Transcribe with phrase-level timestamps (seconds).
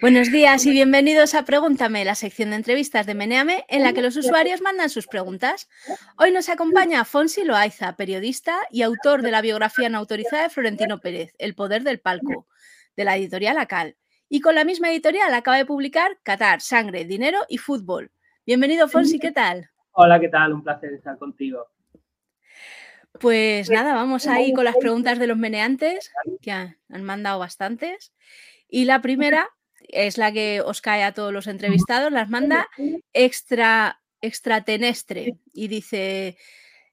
[0.00, 4.00] Buenos días y bienvenidos a Pregúntame, la sección de entrevistas de Meneame en la que
[4.00, 5.68] los usuarios mandan sus preguntas.
[6.16, 11.00] Hoy nos acompaña Fonsi Loaiza, periodista y autor de la biografía no autorizada de Florentino
[11.00, 12.46] Pérez, El poder del palco,
[12.96, 13.96] de la editorial Acal.
[14.28, 18.12] Y con la misma editorial acaba de publicar Qatar, Sangre, Dinero y Fútbol.
[18.46, 19.68] Bienvenido, Fonsi, ¿qué tal?
[19.92, 20.52] Hola, ¿qué tal?
[20.52, 21.66] Un placer estar contigo.
[23.18, 28.12] Pues nada, vamos ahí con las preguntas de los meneantes, que han, mandado bastantes.
[28.68, 29.50] Y la primera
[29.88, 32.68] es la que os cae a todos los entrevistados, las manda
[33.12, 36.36] extra, extratenestre y dice,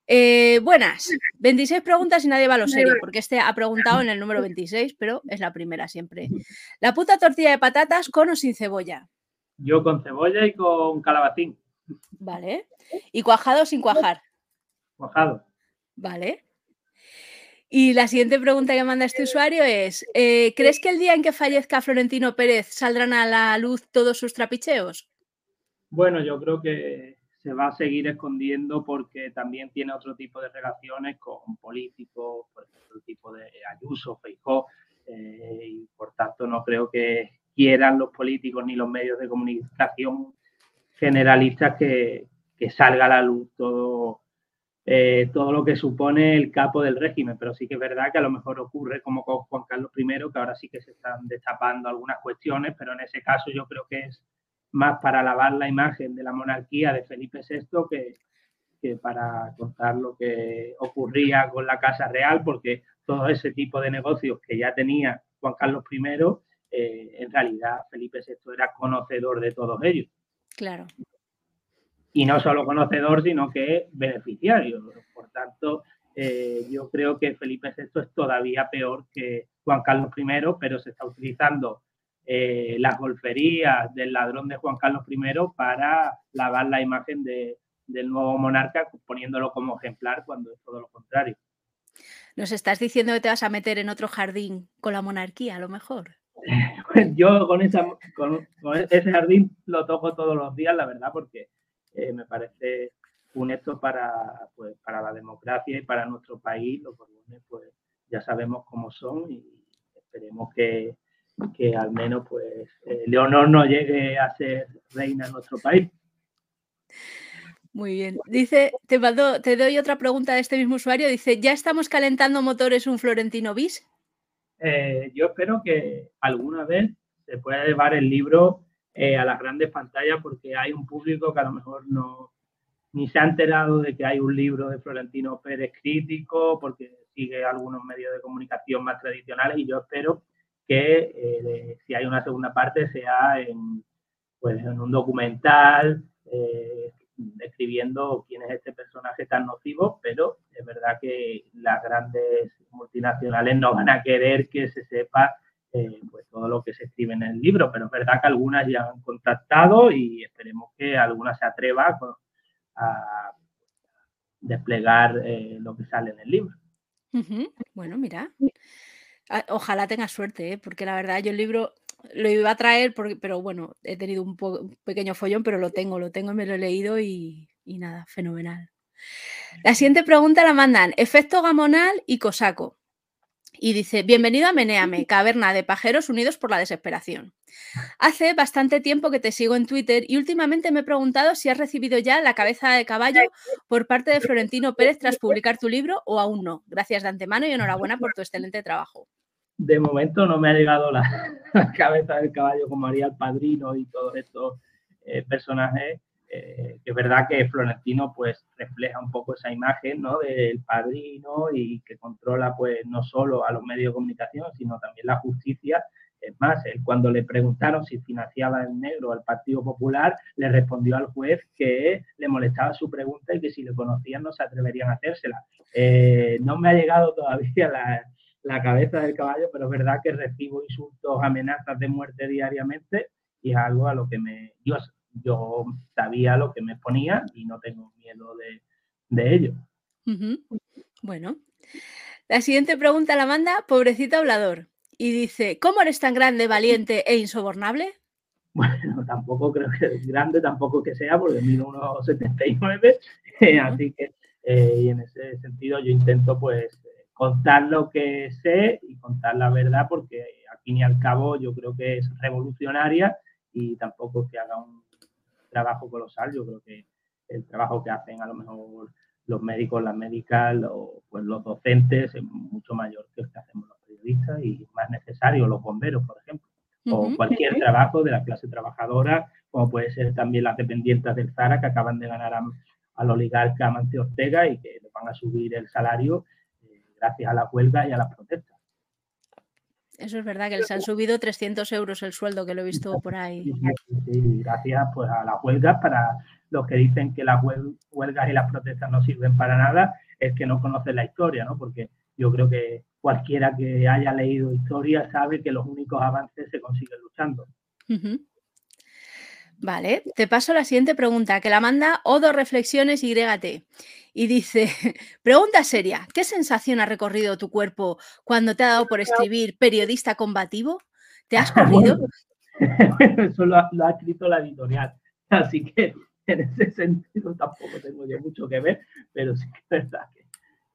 [0.07, 4.09] eh, buenas, 26 preguntas y nadie va a lo serio, porque este ha preguntado en
[4.09, 6.29] el número 26, pero es la primera siempre.
[6.79, 9.09] La puta tortilla de patatas con o sin cebolla.
[9.57, 11.57] Yo con cebolla y con calabacín.
[12.11, 12.67] Vale.
[13.11, 14.21] ¿Y cuajado o sin cuajar?
[14.97, 15.45] Cuajado.
[15.95, 16.44] Vale.
[17.77, 21.21] Y la siguiente pregunta que manda este usuario es, eh, ¿crees que el día en
[21.21, 25.09] que fallezca Florentino Pérez saldrán a la luz todos sus trapicheos?
[25.89, 30.47] Bueno, yo creo que se va a seguir escondiendo porque también tiene otro tipo de
[30.47, 33.43] relaciones con políticos, por ejemplo, el tipo de
[33.75, 34.67] Ayuso, Feijó,
[35.07, 40.33] eh, y por tanto no creo que quieran los políticos ni los medios de comunicación
[40.93, 42.25] generalistas que,
[42.57, 44.21] que salga a la luz todo
[44.87, 48.19] eh, todo lo que supone el capo del régimen, pero sí que es verdad que
[48.19, 51.27] a lo mejor ocurre como con Juan Carlos I, que ahora sí que se están
[51.27, 54.23] destapando algunas cuestiones, pero en ese caso yo creo que es
[54.73, 60.15] más para lavar la imagen de la monarquía de Felipe VI que, para contar lo
[60.15, 65.23] que ocurría con la Casa Real, porque todo ese tipo de negocios que ya tenía
[65.39, 65.97] Juan Carlos I,
[66.69, 70.07] eh, en realidad Felipe VI era conocedor de todos ellos.
[70.55, 70.85] Claro
[72.15, 74.81] y no solo conocedor, sino que beneficiario.
[75.13, 75.83] Por tanto,
[76.15, 80.23] eh, yo creo que Felipe VI es todavía peor que Juan Carlos I,
[80.57, 81.81] pero se está utilizando
[82.25, 85.17] eh, las golferías del ladrón de Juan Carlos I
[85.57, 90.87] para lavar la imagen de, del nuevo monarca, poniéndolo como ejemplar cuando es todo lo
[90.87, 91.35] contrario.
[92.37, 95.59] Nos estás diciendo que te vas a meter en otro jardín con la monarquía, a
[95.59, 96.11] lo mejor.
[97.17, 97.85] Yo con, esa,
[98.15, 98.47] con
[98.89, 101.49] ese jardín lo toco todos los días, la verdad, porque
[101.95, 102.93] eh, me parece
[103.35, 106.81] un hecho para, pues, para la democracia y para nuestro país.
[106.81, 107.71] Los borbones, pues
[108.09, 109.43] ya sabemos cómo son y
[109.95, 110.95] esperemos que,
[111.55, 115.89] que al menos pues eh, Leonor no llegue a ser reina en nuestro país.
[117.73, 118.17] Muy bien.
[118.25, 118.99] Dice, te,
[119.43, 121.09] te doy otra pregunta de este mismo usuario.
[121.09, 123.85] Dice, ¿ya estamos calentando motores un Florentino bis?
[124.59, 126.91] Eh, yo espero que alguna vez
[127.25, 128.64] se pueda llevar el libro
[128.97, 132.31] eh, a las grandes pantallas porque hay un público que a lo mejor no
[132.93, 137.43] ni se ha enterado de que hay un libro de Florentino Pérez crítico porque sigue
[137.43, 140.23] algunos medios de comunicación más tradicionales y yo espero
[140.65, 143.83] que eh, si hay una segunda parte sea en,
[144.39, 146.01] pues, en un documental
[146.31, 153.57] eh, describiendo quién es este personaje tan nocivo, pero es verdad que las grandes multinacionales
[153.57, 155.35] no van a querer que se sepa
[155.75, 158.65] eh, pues todo lo que se escribe en el libro, pero es verdad que algunas
[158.65, 161.97] ya han contactado y esperemos que alguna se atreva
[162.75, 163.31] a,
[164.39, 166.55] desplegar eh, lo que sale en el libro.
[167.73, 168.31] Bueno, mira,
[169.29, 170.57] ah, ojalá tenga suerte, ¿eh?
[170.57, 171.73] porque la verdad yo el libro
[172.13, 174.37] lo iba a traer, pero bueno, he tenido un,
[174.85, 178.05] pequeño follón, pero lo tengo, lo tengo y me lo he leído y, y nada,
[178.07, 178.69] fenomenal.
[179.63, 182.77] La siguiente pregunta la mandan Efecto Gamonal y Cosaco.
[183.59, 187.33] Y dice, bienvenido a Meneame, caverna de pajeros unidos por la desesperación.
[187.99, 191.57] Hace bastante tiempo que te sigo en Twitter y últimamente me he preguntado si has
[191.57, 193.21] recibido ya la cabeza de caballo
[193.67, 196.63] por parte de Florentino Pérez tras publicar tu libro o aún no.
[196.67, 199.07] Gracias de antemano y enhorabuena por tu excelente trabajo.
[199.57, 201.03] De momento no me ha llegado la,
[201.77, 204.59] cabeza del caballo como haría el padrino y todos estos
[205.05, 210.19] eh, personajes eh, es verdad que Florentino pues refleja un poco esa imagen ¿no?
[210.19, 215.07] del padrino y que controla pues no solo a los medios de comunicación, sino también
[215.07, 215.83] la justicia.
[216.19, 220.97] Es más, él cuando le preguntaron si financiaba en negro al Partido Popular, le respondió
[220.97, 224.89] al juez que le molestaba su pregunta y que si le conocían no se atreverían
[224.89, 225.43] a hacérsela.
[225.73, 228.03] Eh, no me ha llegado todavía la,
[228.41, 233.07] la cabeza del caballo, pero es verdad que recibo insultos, amenazas de muerte diariamente
[233.41, 234.77] y es algo a lo que me, yo
[235.23, 235.65] yo
[235.95, 239.53] sabía lo que me ponía y no tengo miedo de, ello.
[241.01, 241.37] Bueno,
[242.27, 244.67] la siguiente pregunta la manda Pobrecito Hablador
[244.97, 247.93] y dice, ¿cómo eres tan grande, valiente e insobornable?
[248.57, 252.99] Bueno, tampoco creo que es grande, tampoco que sea, porque mido unos 79,
[253.61, 254.13] así que
[254.43, 256.79] eh, y en ese sentido yo intento pues
[257.11, 260.25] contar lo que sé y contar la verdad porque
[260.65, 263.17] fin y al cabo yo creo que es revolucionaria
[263.53, 264.83] y tampoco que haga un
[265.55, 266.85] trabajo colosal, yo creo que
[267.29, 268.91] el trabajo que hacen a lo mejor
[269.27, 273.69] los médicos, las médicas, o pues los docentes es mucho mayor que el que hacemos
[273.69, 276.47] los periodistas y más necesario los bomberos, por ejemplo,
[276.91, 281.61] o cualquier trabajo de la clase trabajadora, como puede ser también las dependientes del Zara
[281.61, 282.33] que acaban de ganar
[282.95, 286.25] al oligarca Amancio Ortega y que le van a subir el salario
[286.63, 288.54] eh, gracias a la huelga y a las protestas.
[289.99, 292.99] Eso es verdad, que les han subido 300 euros el sueldo, que lo he visto
[292.99, 293.51] por ahí.
[294.05, 295.79] Sí, gracias pues, a las huelgas.
[295.81, 296.17] Para
[296.49, 297.43] los que dicen que las
[297.91, 301.57] huelgas y las protestas no sirven para nada, es que no conocen la historia, ¿no?
[301.57, 306.59] Porque yo creo que cualquiera que haya leído historia sabe que los únicos avances se
[306.59, 307.47] consiguen luchando.
[309.57, 313.63] Vale, te paso la siguiente pregunta, que la manda Odo Reflexiones YT.
[314.17, 314.69] Y dice,
[315.21, 320.15] pregunta seria, ¿qué sensación ha recorrido tu cuerpo cuando te ha dado por escribir periodista
[320.15, 320.79] combativo?
[321.27, 321.99] ¿Te has corrido?
[322.97, 324.93] bueno, eso lo ha, escrito la editorial,
[325.29, 325.93] así que
[326.27, 328.79] en ese sentido tampoco tengo yo mucho que ver,
[329.11, 330.25] pero sí que es verdad que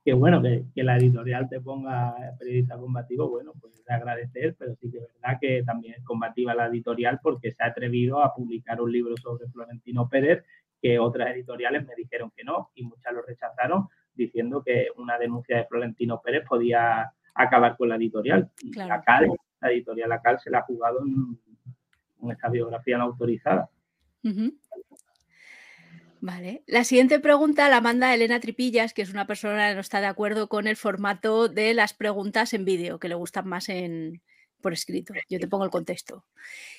[0.04, 4.74] que bueno, que, la editorial te ponga periodista combativo, bueno, pues es de agradecer, pero
[4.76, 8.34] sí que es verdad que también es combativa la editorial porque se ha atrevido a
[8.34, 10.42] publicar un libro sobre Florentino Pérez
[10.80, 15.56] que otras editoriales me dijeron que no y muchas lo rechazaron diciendo que una denuncia
[15.56, 18.50] de Florentino Pérez podía acabar con la editorial.
[18.62, 19.28] Y la CAL,
[19.60, 21.38] la editorial La CAL se la ha jugado en,
[22.30, 23.70] esta biografía no autorizada.
[26.20, 26.62] Vale.
[26.66, 30.06] La siguiente pregunta la manda Elena Tripillas, que es una persona que no está de
[30.06, 34.20] acuerdo con el formato de las preguntas en vídeo, que le gustan más en,
[34.60, 35.14] por escrito.
[35.28, 36.24] Yo te pongo el contexto.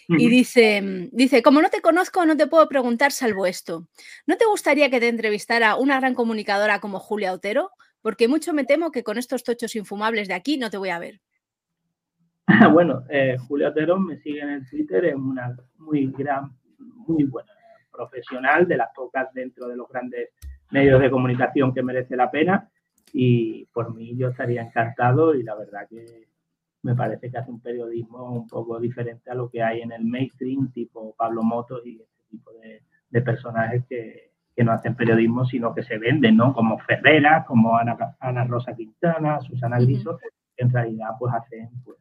[0.07, 3.87] Y dice, dice, como no te conozco, no te puedo preguntar salvo esto.
[4.25, 7.71] ¿No te gustaría que te entrevistara una gran comunicadora como Julia Otero?
[8.01, 10.99] Porque mucho me temo que con estos tochos infumables de aquí no te voy a
[10.99, 11.21] ver.
[12.73, 17.51] bueno, eh, Julia Otero me sigue en el Twitter, es una muy gran, muy buena
[17.91, 20.29] profesional, de las pocas dentro de los grandes
[20.71, 22.69] medios de comunicación que merece la pena.
[23.13, 26.27] Y por mí yo estaría encantado y la verdad que
[26.83, 30.03] me parece que hace un periodismo un poco diferente a lo que hay en el
[30.03, 35.73] mainstream, tipo Pablo Motos y este tipo de, personajes que, que, no hacen periodismo, sino
[35.75, 36.53] que se venden, ¿no?
[36.53, 41.97] Como Ferrera, como Ana, Ana Rosa Quintana, Susana Griso, que en realidad pues hacen pues,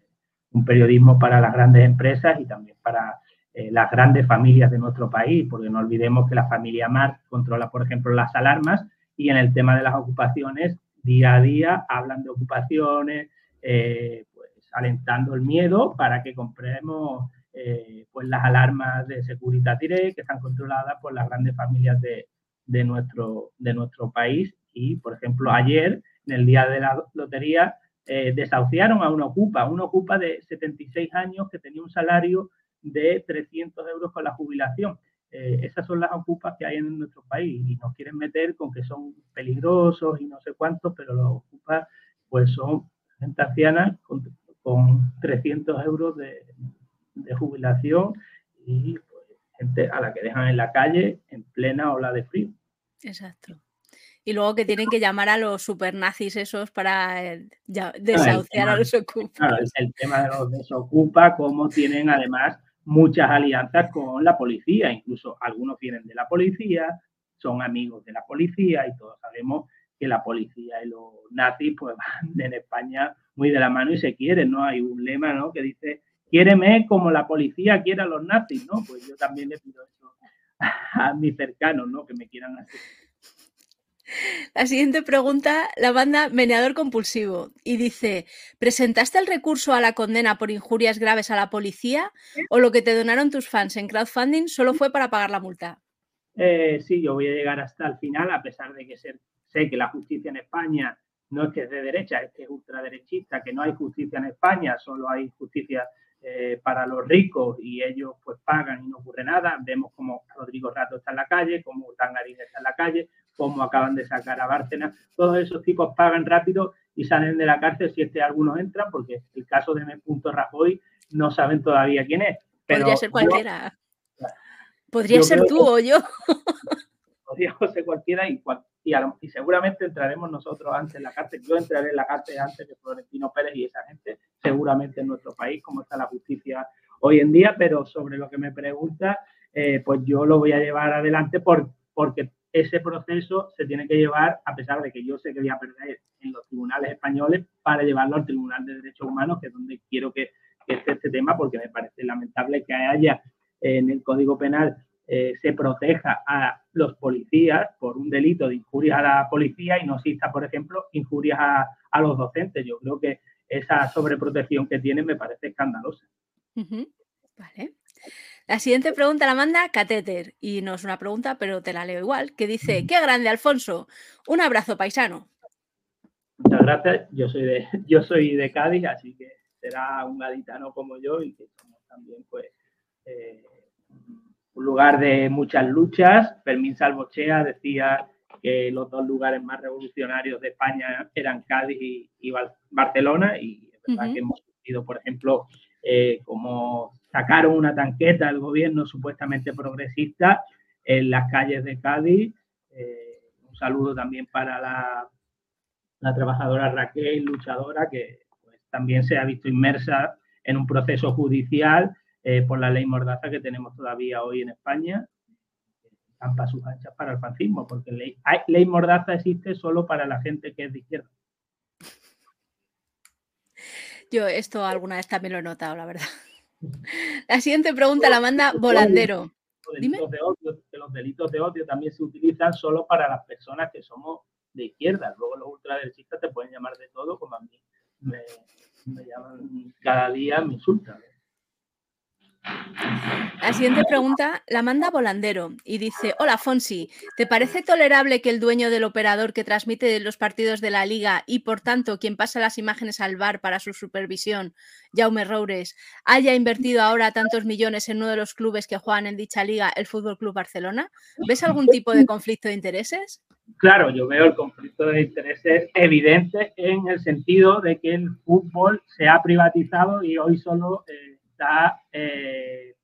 [0.53, 3.19] un periodismo para las grandes empresas y también para
[3.53, 7.71] eh, las grandes familias de nuestro país, porque no olvidemos que la familia Marx controla,
[7.71, 8.87] por ejemplo, las alarmas
[9.17, 13.29] y en el tema de las ocupaciones, día a día hablan de ocupaciones,
[13.63, 14.25] eh,
[14.73, 20.41] alentando el miedo para que compremos eh, pues las alarmas de seguridad Direct que están
[20.41, 22.29] controladas por las grandes familias de,
[22.67, 24.55] de, nuestro, de nuestro país.
[24.73, 27.77] Y, por ejemplo, ayer, en el día de la lotería,
[28.07, 32.51] desahuciaron a una ocupa, una ocupa de 76 años que tenía un salario
[32.83, 34.99] de 300 euros con la jubilación.
[35.31, 38.73] Eh, esas son las ocupas que hay en nuestro país y nos quieren meter con
[38.73, 41.87] que son peligrosos y no sé cuántos, pero los ocupas
[42.29, 43.99] pues son gente anciana
[45.21, 46.45] 300 euros de,
[47.39, 48.15] jubilación
[48.67, 49.25] y pues,
[49.59, 52.49] gente a la que dejan en la calle en plena ola de frío.
[53.03, 53.57] Exacto.
[54.25, 58.93] Y luego que tienen que llamar a los supernazis esos para eh, desahuciar a los
[58.95, 59.33] ocupas.
[59.35, 64.93] Claro, es el tema de los desocupa, cómo tienen además muchas alianzas con la policía,
[64.93, 67.01] incluso algunos vienen de la policía,
[67.39, 69.69] son amigos de la policía y todos sabemos
[69.99, 71.97] que la policía y los nazis pues
[72.37, 74.65] van en España muy de la mano y se quieren, ¿no?
[74.65, 75.53] Hay un lema, ¿no?
[75.53, 78.83] Que dice, quiéreme como la policía quiere a los nazis, ¿no?
[78.87, 80.13] Pues yo también le pido eso
[80.93, 82.07] a mis cercanos, ¿no?
[82.07, 82.77] Que me quieran así.
[84.55, 88.27] La siguiente pregunta la banda Meneador Compulsivo y dice,
[88.59, 92.13] ¿presentaste el recurso a la condena por injurias graves a la policía
[92.49, 95.81] o lo que te donaron tus fans en crowdfunding solo fue para pagar la multa?
[96.35, 99.77] Eh, sí, yo voy a llegar hasta el final, a pesar de que sé que
[99.77, 100.99] la justicia en España
[101.31, 104.27] no es que es de derecha, es que es ultraderechista, que no hay justicia en
[104.27, 105.89] España, solo hay justicia
[106.23, 109.57] eh, para los ricos y ellos pues pagan y no ocurre nada.
[109.63, 113.63] Vemos como Rodrigo Rato está en la calle, como Tangarín está en la calle, como
[113.63, 114.95] acaban de sacar a Bárcena.
[115.17, 118.91] Todos esos tipos pagan rápido y salen de la cárcel si es que algunos entran,
[118.91, 119.99] porque el caso de M.
[120.25, 122.39] Rajoy no saben todavía quién es.
[122.67, 123.79] Podría ser cualquiera.
[124.91, 125.99] Podría ser tú o yo.
[127.25, 128.43] Podría ser cualquiera y,
[128.83, 131.43] y, seguramente entraremos nosotros antes en la cárcel.
[131.43, 135.33] Yo entraré en la cárcel antes de Florentino Pérez y esa gente, seguramente en nuestro
[135.35, 136.67] país, como está la justicia
[137.01, 139.19] hoy en día, pero sobre lo que me pregunta,
[139.53, 143.97] eh, pues yo lo voy a llevar adelante por, porque ese proceso se tiene que
[143.97, 147.47] llevar, a pesar de que yo sé que voy a perder en los tribunales españoles,
[147.63, 150.31] para llevarlo al Tribunal de Derechos Humanos, que es donde quiero que,
[150.67, 153.23] que esté este tema porque me parece lamentable que haya
[153.61, 154.77] en el Código Penal
[155.13, 159.85] eh, se proteja a los policías por un delito de injuria a la policía y
[159.85, 162.65] no exista, por ejemplo, injurias a, los docentes.
[162.65, 166.07] Yo creo que esa sobreprotección que tienen me parece escandalosa.
[166.55, 167.75] Vale.
[168.47, 171.99] La siguiente pregunta la manda Catéter y no es una pregunta, pero te la leo
[171.99, 173.89] igual, que dice, qué grande Alfonso,
[174.29, 175.27] un abrazo paisano.
[176.39, 179.29] Muchas gracias, yo soy de, yo soy de Cádiz, así que
[179.61, 182.47] será un gaditano como yo y que somos también pues
[183.07, 183.43] eh,
[184.55, 186.35] un lugar de muchas luchas.
[186.45, 188.07] Fermín Salvochea decía
[188.43, 192.33] que los dos lugares más revolucionarios de España eran Cádiz y,
[192.71, 195.47] Barcelona y es verdad que hemos sentido, por ejemplo,
[195.83, 200.45] eh, como sacaron una tanqueta del gobierno supuestamente progresista
[200.85, 202.35] en las calles de Cádiz.
[202.71, 205.09] Eh, un saludo también para la,
[206.01, 211.95] la, trabajadora Raquel, luchadora, que pues, también se ha visto inmersa en un proceso judicial
[212.23, 215.07] eh, por la ley Mordaza que tenemos todavía hoy en España.
[216.19, 220.55] Campa sus anchas para el fascismo, porque ley, ley Mordaza existe solo para la gente
[220.55, 221.11] que es de izquierda.
[224.11, 226.07] Yo esto alguna vez también lo he notado, la verdad.
[227.29, 229.31] La siguiente pregunta la manda Volandero.
[229.65, 233.25] Los delitos, de odio, que los delitos de odio también se utilizan solo para las
[233.25, 234.21] personas que somos
[234.53, 235.15] de izquierda.
[235.17, 237.49] Luego los ultraderechistas te pueden llamar de todo, como a mí
[238.01, 238.19] me,
[238.87, 240.99] me llaman cada día, me insultan.
[242.43, 248.41] La siguiente pregunta la manda Volandero y dice, hola Fonsi, ¿te parece tolerable que el
[248.41, 252.41] dueño del operador que transmite los partidos de la liga y por tanto quien pasa
[252.41, 254.55] las imágenes al bar para su supervisión,
[254.95, 259.17] Jaume Roures, haya invertido ahora tantos millones en uno de los clubes que juegan en
[259.17, 260.91] dicha liga, el Fútbol Club Barcelona?
[261.29, 263.23] ¿Ves algún tipo de conflicto de intereses?
[263.59, 268.83] Claro, yo veo el conflicto de intereses evidente en el sentido de que el fútbol
[268.87, 270.85] se ha privatizado y hoy solo...
[270.89, 271.20] Eh,
[271.93, 272.75] eh,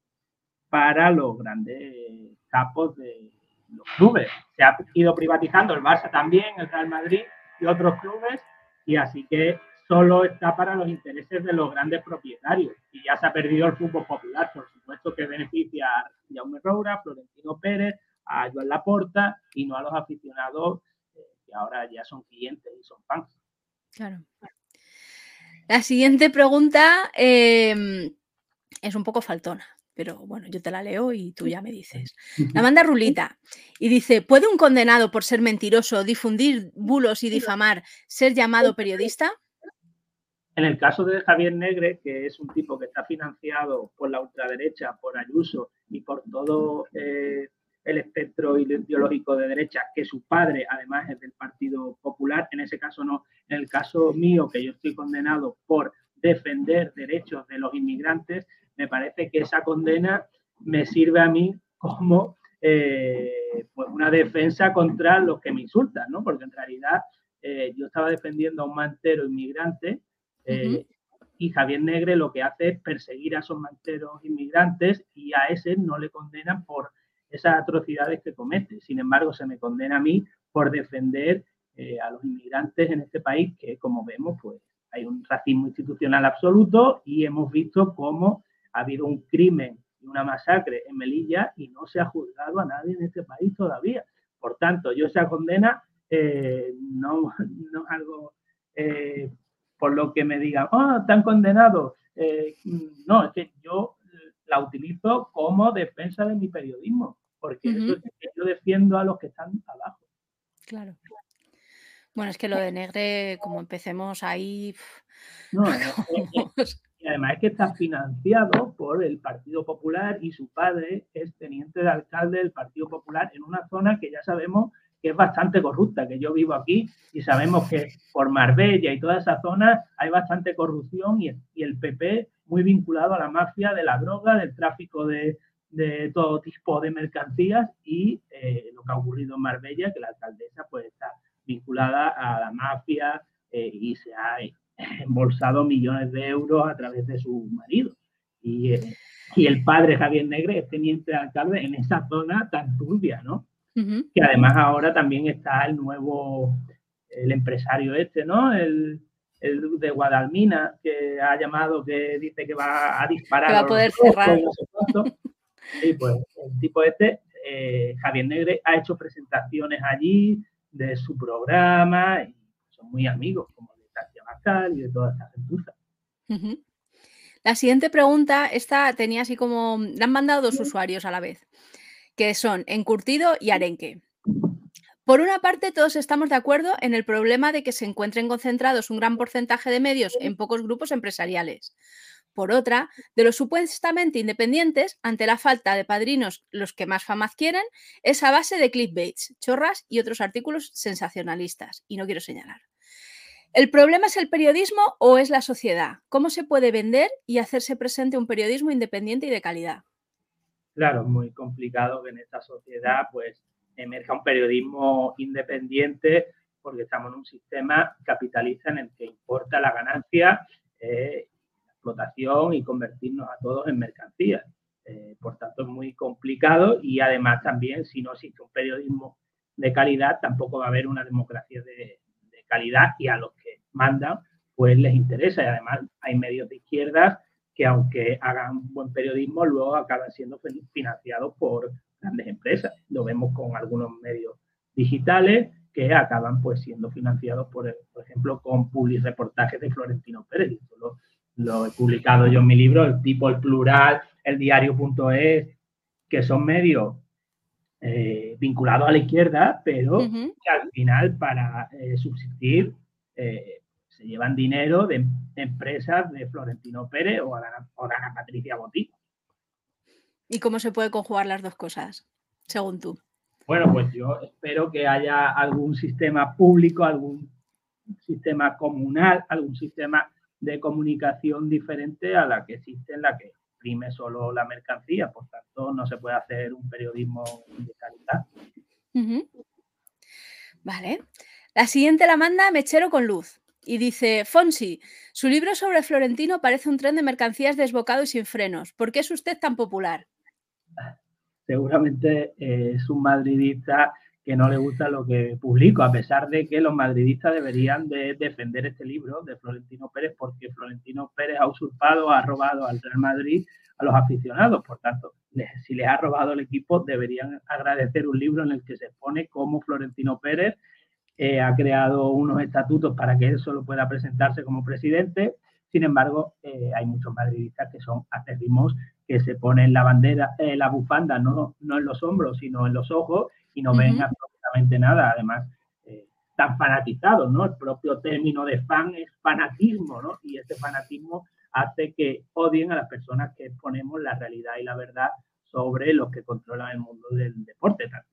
[0.69, 3.31] para los grandes capos de
[3.69, 4.29] los clubes.
[4.57, 7.23] Se ha ido privatizando el Barça también, el Real Madrid
[7.61, 8.41] y otros clubes,
[8.85, 9.59] y así que
[9.89, 12.75] solo está para los intereses de los grandes propietarios.
[12.93, 17.01] Y ya se ha perdido el fútbol popular, por supuesto que beneficia a Jaume Roura,
[17.03, 17.95] Florentino Pérez,
[18.27, 20.81] a Joan Laporta y no a los aficionados
[21.15, 23.29] eh, que ahora ya son clientes y son fans.
[23.93, 24.19] Claro.
[25.69, 28.13] La siguiente pregunta eh,
[28.83, 32.15] es un poco faltona, pero bueno, yo te la leo y tú ya me dices.
[32.55, 33.39] La manda Rulita
[33.79, 39.33] y dice, ¿puede un condenado por ser mentiroso, difundir bulos y difamar ser llamado periodista?
[40.57, 44.23] En el caso de Javier Negre, que es un tipo que está financiado por la
[44.23, 47.49] ultraderecha, por Ayuso y por todo eh,
[47.85, 52.79] el espectro ideológico de derecha, que su padre además es del Partido Popular, en ese
[52.79, 53.25] caso no.
[53.49, 55.93] En el caso mío, que yo estoy condenado por
[56.26, 60.26] defender derechos de los inmigrantes, me parece que esa condena
[60.61, 66.25] me sirve a mí como eh, pues una defensa contra los que me insultan, ¿no?
[66.25, 67.02] Porque en realidad
[67.42, 70.00] eh, yo estaba defendiendo a un mantero inmigrante
[70.45, 70.85] eh,
[71.38, 75.76] y Javier Negre lo que hace es perseguir a esos manteros inmigrantes y a ese
[75.76, 76.90] no le condenan por
[77.30, 78.80] esas atrocidades que comete.
[78.80, 81.45] Sin embargo, se me condena a mí por defender
[82.02, 84.62] a los inmigrantes en este país que, como vemos, pues
[84.97, 90.25] hay un racismo institucional absoluto y hemos visto cómo ha habido un crimen y una
[90.25, 94.05] masacre en Melilla y no se ha juzgado a nadie en este país todavía.
[94.41, 97.33] Por tanto, yo esa condena eh, no,
[97.73, 98.35] no es algo
[98.75, 99.31] eh,
[99.79, 101.95] por lo que me digan, oh, están condenados.
[102.15, 102.57] Eh,
[103.07, 103.97] no, es que yo
[104.47, 108.00] la utilizo como defensa de mi periodismo, porque
[108.35, 110.00] yo defiendo a los que están abajo.
[110.67, 110.97] Claro.
[112.17, 114.75] Bueno, es que lo de Negre, como empecemos ahí.
[115.53, 115.65] No,
[116.99, 121.83] y además es que está financiado por el Partido Popular y su padre es teniente
[121.83, 126.09] de alcalde del Partido Popular en una zona que ya sabemos que es bastante corrupta,
[126.09, 130.55] que yo vivo aquí y sabemos que por Marbella y toda esa zona hay bastante
[130.55, 131.29] corrupción y,
[131.63, 135.39] el PP muy vinculado a la mafia de la droga, del tráfico de,
[136.15, 140.67] todo tipo de mercancías y eh, lo que ha ocurrido en Marbella, que la alcaldesa
[140.71, 141.09] pues está
[141.47, 144.38] vinculada a la mafia eh, y se ha
[145.03, 147.95] embolsado millones de euros a través de su marido.
[148.43, 148.97] Y, eh,
[149.35, 153.47] y el padre Javier Negre es teniente de alcalde en esa zona tan turbia, ¿no?
[153.75, 156.57] Que además ahora también está el nuevo,
[157.11, 158.55] el empresario este, ¿no?
[158.55, 159.03] El,
[159.41, 163.49] el de Guadalmina, que ha llamado, que dice que va a disparar.
[163.49, 164.38] Que va a poder cerrar.
[165.83, 170.43] y pues el tipo este, eh, Javier Negre, ha hecho presentaciones allí
[170.76, 172.35] de su programa y
[172.71, 173.76] son muy amigos, como
[174.75, 175.30] y de toda esta
[177.42, 181.47] La siguiente pregunta, esta tenía así como, la han mandado dos usuarios a la vez,
[182.16, 184.00] que son Encurtido y Arenque.
[185.04, 188.90] Por una parte, todos estamos de acuerdo en el problema de que se encuentren concentrados
[188.90, 191.76] un gran porcentaje de medios en pocos grupos empresariales.
[192.37, 197.25] Por otra, de los supuestamente independientes, ante la falta de padrinos, los que más fama
[197.25, 197.62] adquieren,
[198.02, 201.87] es a base de clickbaits, chorras y otros artículos sensacionalistas.
[201.88, 202.61] Y no quiero señalar.
[203.55, 206.00] ¿El problema es el periodismo o es la sociedad?
[206.11, 209.85] ¿Cómo se puede vender y hacerse presente un periodismo independiente y de calidad?
[210.75, 213.43] Claro, es muy complicado que en esta sociedad pues
[213.78, 219.73] emerja un periodismo independiente porque estamos en un sistema capitalista en el que importa la
[219.73, 220.47] ganancia,
[220.78, 221.28] eh,
[222.52, 224.45] y convertirnos a todos en mercancías.
[224.85, 229.19] Eh, por tanto, es muy complicado y además también si no existe un periodismo
[229.57, 232.00] de calidad, tampoco va a haber una democracia de,
[232.49, 234.21] calidad y a los que mandan,
[234.55, 235.43] pues les interesa.
[235.43, 237.19] Y además hay medios de izquierdas
[237.55, 240.40] que aunque hagan buen periodismo, luego acaban siendo
[240.73, 242.73] financiados por grandes empresas.
[242.88, 244.38] Lo vemos con algunos medios
[244.76, 250.52] digitales que acaban pues siendo financiados, por, por ejemplo, con public reportajes de Florentino Pérez.
[251.37, 255.49] Lo, he publicado yo en mi libro, El Tipo, El Plural, El Diario.es,
[256.09, 256.97] que son medios
[257.81, 262.73] eh, vinculados a la izquierda, pero que al final para eh, subsistir
[263.14, 265.05] eh, se llevan dinero de,
[265.37, 268.90] empresas de Florentino Pérez o de Ana Patricia Botín.
[270.28, 272.07] ¿Y cómo se puede conjugar las dos cosas,
[272.47, 272.99] según tú?
[273.47, 277.31] Bueno, pues yo espero que haya algún sistema público, algún
[278.07, 280.11] sistema comunal, algún sistema
[280.47, 285.11] de comunicación diferente a la que existe en la que prime solo la mercancía.
[285.11, 288.25] Por tanto, no se puede hacer un periodismo de calidad.
[290.62, 291.03] Vale.
[291.55, 293.41] La siguiente la manda Mechero con Luz.
[293.65, 294.81] Y dice, Fonsi,
[295.12, 298.73] su libro sobre Florentino parece un tren de mercancías desbocado y sin frenos.
[298.73, 300.06] ¿Por qué es usted tan popular?
[301.47, 303.93] seguramente eh, es un madridista
[304.26, 308.15] que no le gusta lo que publico, a pesar de que los madridistas deberían de
[308.15, 312.99] defender este libro de Florentino Pérez, porque Florentino Pérez ha usurpado, ha robado al Real
[312.99, 313.47] Madrid
[313.78, 314.65] a los aficionados.
[314.67, 315.12] Por tanto,
[315.65, 319.28] si les ha robado el equipo, deberían agradecer un libro en el que se expone
[319.28, 320.56] cómo Florentino Pérez
[321.17, 325.36] eh, ha creado unos estatutos para que él solo pueda presentarse como presidente.
[325.71, 328.75] Sin embargo, eh, hay muchos madridistas que son acérrimos
[329.06, 332.75] que se ponen la bandera, eh, la bufanda no, no en los hombros, sino en
[332.75, 335.12] los ojos y no ven absolutamente nada.
[335.12, 335.49] Además,
[335.86, 337.47] eh, están fanatizados, ¿no?
[337.47, 340.19] El propio término de fan es fanatismo, ¿no?
[340.23, 344.76] Y ese fanatismo hace que odien a las personas que exponemos la realidad y la
[344.76, 345.08] verdad
[345.42, 348.08] sobre los que controlan el mundo del deporte, tanto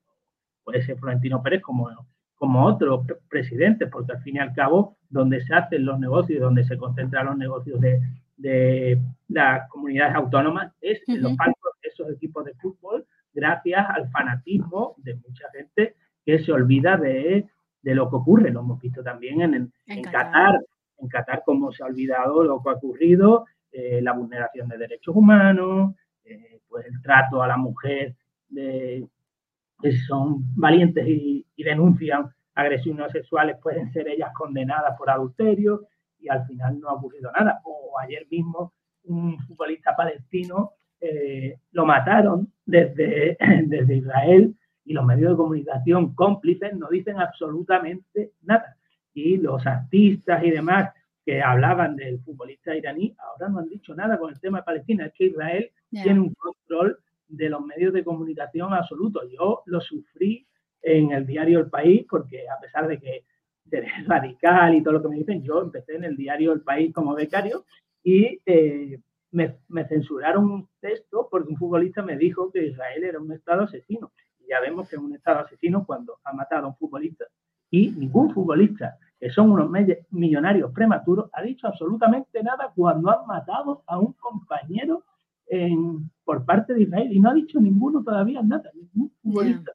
[0.64, 1.90] puede ser Florentino Pérez como,
[2.36, 6.64] como otros presidentes, porque al fin y al cabo, donde se hacen los negocios, donde
[6.64, 8.00] se concentran los negocios de,
[8.38, 12.83] de las comunidades autónomas es en los palcos de esos equipos de fútbol,
[13.34, 17.46] gracias al fanatismo de mucha gente que se olvida de,
[17.82, 18.50] de lo que ocurre.
[18.50, 20.60] Lo hemos visto también en, en, Qatar.
[20.98, 25.14] en Qatar cómo se ha olvidado lo que ha ocurrido, eh, la vulneración de derechos
[25.14, 25.94] humanos,
[26.24, 28.14] eh, pues el trato a la mujer
[28.48, 29.06] de,
[29.82, 36.28] que son valientes y, y denuncian agresiones sexuales, pueden ser ellas condenadas por adulterio y
[36.28, 37.60] al final no ha ocurrido nada.
[37.64, 38.72] O ayer mismo
[39.04, 40.72] un futbolista palestino
[41.06, 43.36] eh, lo mataron desde,
[43.66, 48.76] desde Israel y los medios de comunicación cómplices no dicen absolutamente nada.
[49.12, 50.92] Y los artistas y demás
[51.24, 55.06] que hablaban del futbolista iraní ahora no han dicho nada con el tema de Palestina.
[55.06, 59.20] Es que Israel tiene un control de los medios de comunicación absoluto.
[59.30, 60.46] Yo lo sufrí
[60.82, 63.24] en el diario El País porque a pesar de que
[64.06, 65.42] radical y todo lo que me dicen.
[65.42, 67.64] Yo empecé en el diario El País como becario
[68.02, 68.98] y eh,
[69.34, 74.12] me, censuraron un texto porque un futbolista me dijo que Israel era un Estado asesino.
[74.38, 77.24] Y ya vemos que es un Estado asesino cuando ha matado a un futbolista.
[77.70, 79.70] Y ningún futbolista, que son unos
[80.10, 85.04] millonarios prematuros, ha dicho absolutamente nada cuando han matado a un compañero
[86.24, 87.12] por parte de Israel.
[87.12, 89.72] Y no ha dicho ninguno todavía nada, ningún futbolista.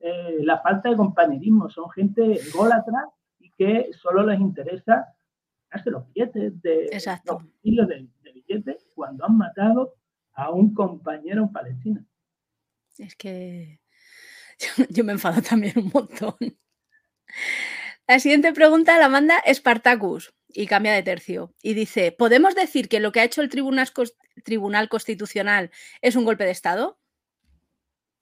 [0.00, 3.08] Eh, la falta de compañerismo, son gente gólatra
[3.40, 5.06] y que solo les interesa
[5.70, 6.88] hacerse los billetes de
[7.26, 7.88] los kilos
[8.94, 9.94] cuando han matado
[10.32, 12.04] a un compañero palestino.
[12.98, 13.80] Es que
[14.58, 16.36] yo, yo me enfado también un montón.
[18.06, 21.54] La siguiente pregunta la manda Spartacus y cambia de tercio.
[21.62, 26.44] Y dice, ¿podemos decir que lo que ha hecho el Tribunal Constitucional es un golpe
[26.44, 26.98] de Estado?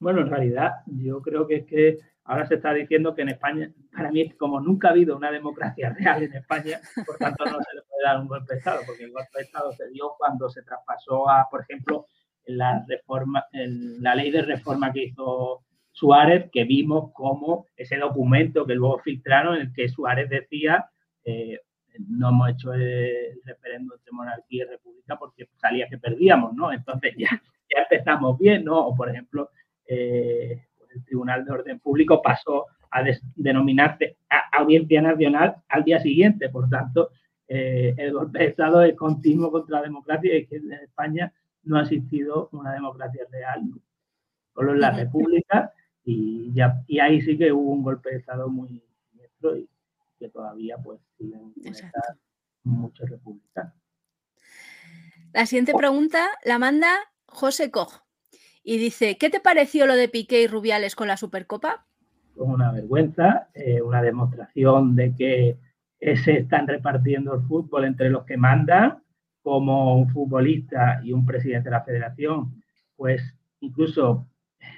[0.07, 3.73] Bueno, en realidad yo creo que es que ahora se está diciendo que en España,
[3.93, 7.75] para mí, como nunca ha habido una democracia real en España, por tanto no se
[7.75, 10.49] le puede dar un golpe de Estado, porque el golpe de Estado se dio cuando
[10.49, 12.07] se traspasó a, por ejemplo,
[12.47, 18.77] la reforma, la ley de reforma que hizo Suárez, que vimos como ese documento que
[18.77, 20.89] luego filtraron en el que Suárez decía
[21.25, 21.63] eh,
[22.11, 26.73] no hemos hecho el referéndum entre monarquía y república porque salía que perdíamos, ¿no?
[26.73, 28.79] Entonces ya, ya empezamos bien, ¿no?
[28.87, 29.51] O por ejemplo,
[29.87, 33.03] eh, el Tribunal de Orden Público pasó a
[33.35, 34.17] denominarse
[34.53, 37.11] Audiencia Nacional al día siguiente, por tanto,
[37.49, 41.33] eh, el golpe de Estado es continuo contra la democracia y que en España
[41.65, 43.63] no ha existido una democracia real,
[44.55, 45.73] solo en la República
[46.05, 49.69] y, ya, y ahí sí que hubo un golpe de Estado muy siniestro y
[50.19, 51.53] que todavía pues siguen
[52.65, 53.75] muchos republicanos.
[55.33, 56.89] La siguiente pregunta la manda
[57.27, 58.06] José Koch
[58.69, 61.87] y dice, ¿qué te pareció lo de Piqué y Rubiales con la Supercopa?
[62.35, 65.57] Una vergüenza, eh, una demostración de que
[66.17, 68.99] se están repartiendo el fútbol entre los que mandan,
[69.41, 72.61] como un futbolista y un presidente de la federación,
[72.97, 73.23] pues
[73.61, 74.27] incluso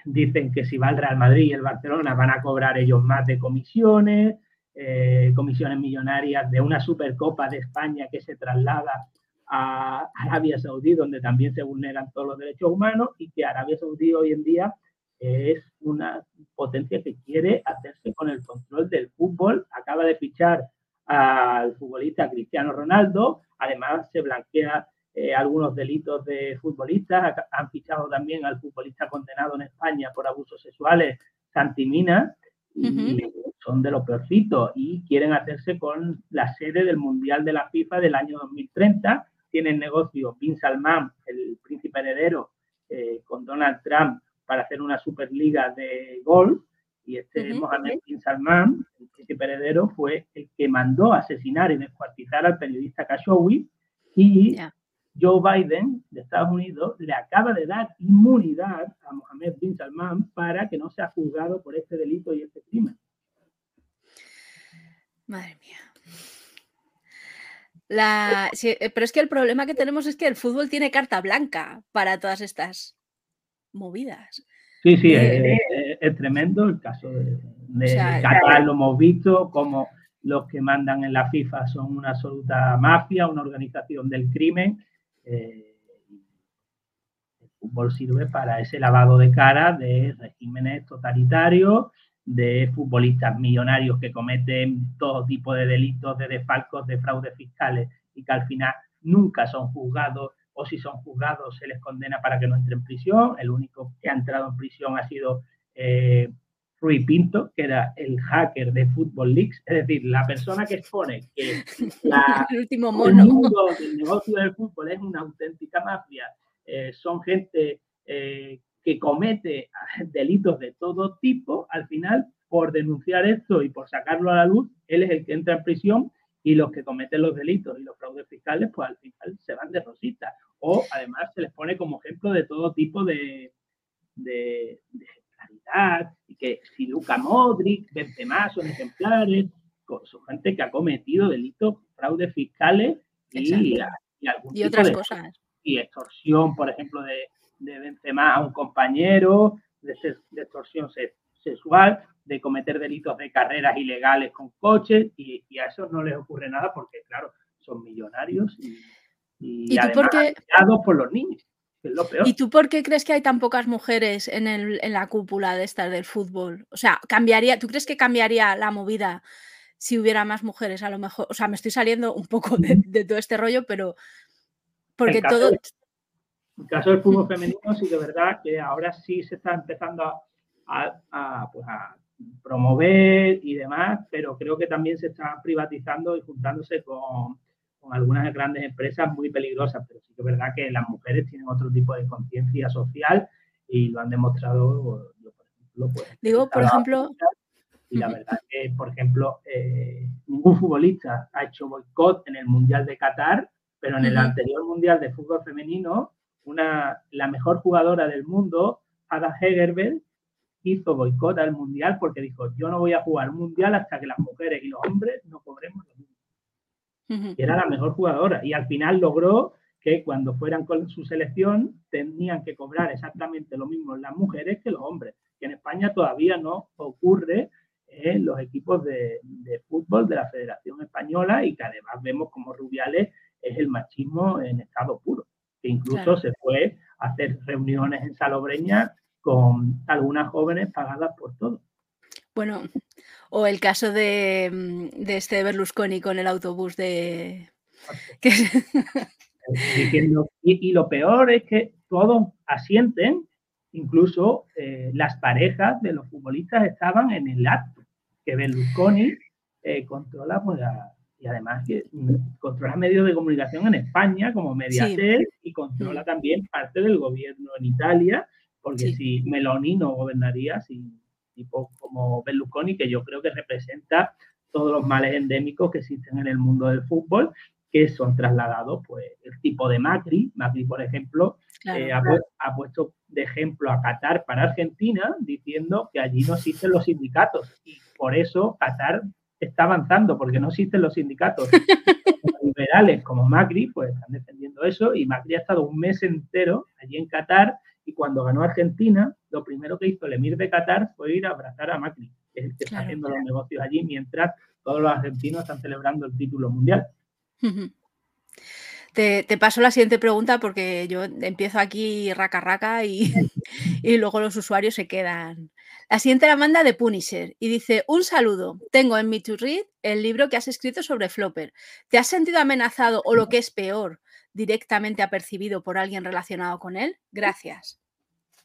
[0.05, 3.27] dicen que si va el Real Madrid y el Barcelona van a cobrar ellos más
[3.27, 4.37] de comisiones,
[4.75, 9.09] eh, comisiones millonarias de una Supercopa de España que se traslada
[9.51, 14.13] a Arabia Saudí, donde también se vulneran todos los derechos humanos, y que Arabia Saudí
[14.13, 14.75] hoy en día
[15.19, 19.67] es una potencia que quiere hacerse con el control del fútbol.
[19.73, 20.65] Acaba de fichar
[21.07, 28.45] al futbolista Cristiano Ronaldo, además se blanquea eh, algunos delitos de futbolistas, han fichado también
[28.45, 31.19] al futbolista condenado en España por abusos sexuales,
[31.53, 32.37] Santimina,
[32.75, 33.19] y
[33.65, 38.01] son de los peorcitos y quieren hacerse con la sede del Mundial de la FIFA
[38.01, 39.27] del año 2030.
[39.51, 42.53] Tienen negocio Bin Salman, el príncipe heredero,
[42.89, 46.63] eh, con Donald Trump para hacer una superliga de golf.
[47.05, 52.45] Y este Mohamed Bin Salman, el príncipe heredero, fue el que mandó asesinar y descuartizar
[52.45, 53.67] al periodista Khashoggi
[54.15, 54.57] y
[55.21, 60.69] Joe Biden de Estados Unidos le acaba de dar inmunidad a Mohammed bin Salman para
[60.69, 62.99] que no sea juzgado por este delito y este crimen.
[65.27, 65.88] Madre mía.
[67.89, 71.83] Eh, pero es que el problema que tenemos es que el fútbol tiene carta blanca
[71.93, 72.97] para todas estas
[73.73, 74.45] movidas.
[74.83, 77.39] Sí, sí, es, tremendo el caso de,
[78.23, 79.89] Qatar, lo hemos visto, como
[80.23, 84.85] los que mandan en la FIFA son una absoluta mafia, una organización del crimen,
[85.25, 85.77] eh,
[87.41, 91.87] el fútbol sirve para ese lavado de cara de regímenes totalitarios,
[92.29, 98.23] de futbolistas millonarios que cometen todo tipo de delitos, de desfalcos, de fraudes fiscales y
[98.23, 102.47] que al final nunca son juzgados o si son juzgados se les condena para que
[102.47, 103.37] no entren en prisión.
[103.39, 106.31] El único que ha entrado en prisión ha sido eh,
[106.81, 111.23] Rui Pinto, que era el hacker de Football Leaks, es decir, la persona que expone
[111.35, 111.63] que
[112.51, 113.25] el, último mono.
[113.25, 116.27] mundo del negocio del fútbol es una auténtica mafia,
[116.67, 119.69] eh, son gente eh, que comete
[120.13, 124.71] delitos de todo tipo, al final, por denunciar esto y por sacarlo a la luz,
[124.87, 127.99] él es el que entra en prisión y los que cometen los delitos y los
[127.99, 130.35] fraudes fiscales, pues al final se van de rosita.
[130.61, 133.53] O además se les pone como ejemplo de todo tipo de,
[134.15, 135.07] de, de
[136.27, 139.51] y que si Luca Modric, Benzema son ejemplares,
[140.05, 142.97] son gente que ha cometido delitos, fraudes fiscales
[143.33, 143.77] y,
[144.55, 145.31] y, otras cosas.
[145.63, 149.95] Y extorsión, por ejemplo, de, de Benzema a un compañero, de,
[150.37, 150.91] extorsión
[151.35, 156.49] sexual, de cometer delitos de carreras ilegales con coches y, a esos no les ocurre
[156.49, 161.47] nada porque, claro, son millonarios y, y, además por los niños.
[162.25, 165.91] ¿Y tú por qué crees que hay tan pocas mujeres en, la cúpula de estas
[165.91, 166.67] del fútbol?
[166.71, 169.23] O sea, cambiaría, ¿tú crees que cambiaría la movida
[169.77, 170.83] si hubiera más mujeres?
[170.83, 173.95] A lo mejor, o sea, me estoy saliendo un poco de, todo este rollo, pero
[174.97, 175.53] porque todo.
[176.59, 180.05] En el caso del fútbol femenino, sí, de verdad que ahora sí se está empezando
[180.67, 181.97] a, pues a
[182.43, 187.39] promover y demás, pero creo que también se está privatizando y juntándose con
[187.81, 191.49] con algunas grandes empresas muy peligrosas, pero sí que es verdad que las mujeres tienen
[191.49, 193.29] otro tipo de conciencia social
[193.69, 195.13] y lo han demostrado.
[195.21, 197.11] Yo, por ejemplo, pues, Digo, por ejemplo.
[197.91, 202.85] Y la verdad que, por ejemplo, eh, ningún futbolista ha hecho boicot en el Mundial
[202.85, 206.13] de Qatar, pero en el anterior Mundial de Fútbol Femenino,
[206.49, 210.01] una, la mejor jugadora del mundo, Ada Hegerberg,
[210.63, 214.07] hizo boicot al Mundial porque dijo, yo no voy a jugar un Mundial hasta que
[214.07, 216.09] las mujeres y los hombres no cobremos lo mismo
[217.09, 222.45] era la mejor jugadora y al final logró que cuando fueran con su selección tenían
[222.45, 226.69] que cobrar exactamente lo mismo las mujeres que los hombres, que en España todavía no
[226.77, 227.51] ocurre
[227.87, 229.21] en los equipos de,
[229.69, 234.61] fútbol de la Federación Española y que además vemos como Rubiales es el machismo en
[234.61, 235.27] estado puro,
[235.63, 241.61] que incluso se fue a hacer reuniones en Salobreña con algunas jóvenes pagadas por todo.
[242.35, 242.63] Bueno,
[243.31, 247.51] o el caso de, mm, de este Berlusconi con el autobús de...
[250.43, 253.27] y, lo peor es que todos asienten,
[253.73, 257.83] incluso eh, las parejas de los futbolistas estaban en el acto,
[258.25, 259.15] que Berlusconi
[259.63, 260.61] eh, controla pues,
[261.19, 261.85] y además que
[262.39, 267.65] controla medios de comunicación en España como Mediaset y controla también parte del gobierno en
[267.65, 268.29] Italia,
[268.61, 271.01] porque si Meloni no gobernaría sin
[271.35, 274.15] tipo como Berlusconi, que yo creo que representa
[274.51, 277.33] todos los males endémicos que existen en el mundo del fútbol
[277.71, 280.33] que son trasladados, pues el tipo de Macri.
[280.35, 286.23] Macri, por ejemplo, eh, ha, puesto de ejemplo a Qatar para Argentina, diciendo que allí
[286.23, 287.61] no existen los sindicatos.
[287.65, 289.03] Y por eso Qatar
[289.47, 291.49] está avanzando, porque no existen los sindicatos.
[292.59, 294.95] liberales como Macri, pues están defendiendo eso.
[294.95, 297.59] Y Macri ha estado un mes entero allí en Qatar.
[297.85, 301.31] Y cuando ganó Argentina, lo primero que hizo el emir de Qatar fue ir a
[301.31, 304.91] abrazar a Macri, que es el que está haciendo los negocios allí, mientras todos los
[304.91, 306.87] argentinos están celebrando el título mundial.
[308.93, 313.15] Te, paso la siguiente pregunta porque yo empiezo aquí raca raca y,
[313.83, 315.51] y, luego los usuarios se quedan.
[315.91, 318.61] La siguiente la manda de Punisher y dice: Un saludo.
[318.71, 321.55] Tengo en Me to Read el libro que has escrito sobre Flopper.
[321.89, 324.01] ¿Te has sentido amenazado o lo que es peor,
[324.35, 326.97] directamente apercibido por alguien relacionado con él?
[327.11, 327.81] Gracias.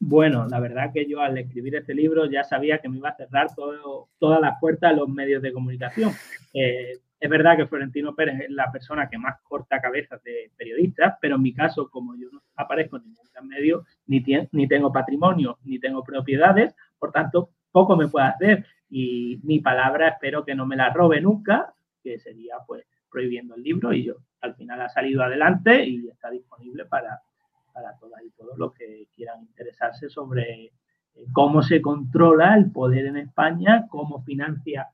[0.00, 3.16] Bueno, la verdad que yo al escribir este libro ya sabía que me iba a
[3.16, 6.12] cerrar todas las puertas a los medios de comunicación.
[6.54, 11.16] Eh, es verdad que Florentino Pérez es la persona que más corta cabezas de periodistas,
[11.20, 15.58] pero en mi caso, como yo no aparezco en ningún medio, ni, ni tengo patrimonio,
[15.64, 18.66] ni tengo propiedades, por tanto, poco me puede hacer.
[18.88, 23.62] Y mi palabra espero que no me la robe nunca, que sería pues prohibiendo el
[23.62, 24.16] libro y yo.
[24.40, 27.20] Al final ha salido adelante y está disponible para,
[27.72, 30.72] para todas y todos los que quieran interesarse sobre eh,
[31.32, 34.88] cómo se controla el poder en España, cómo financia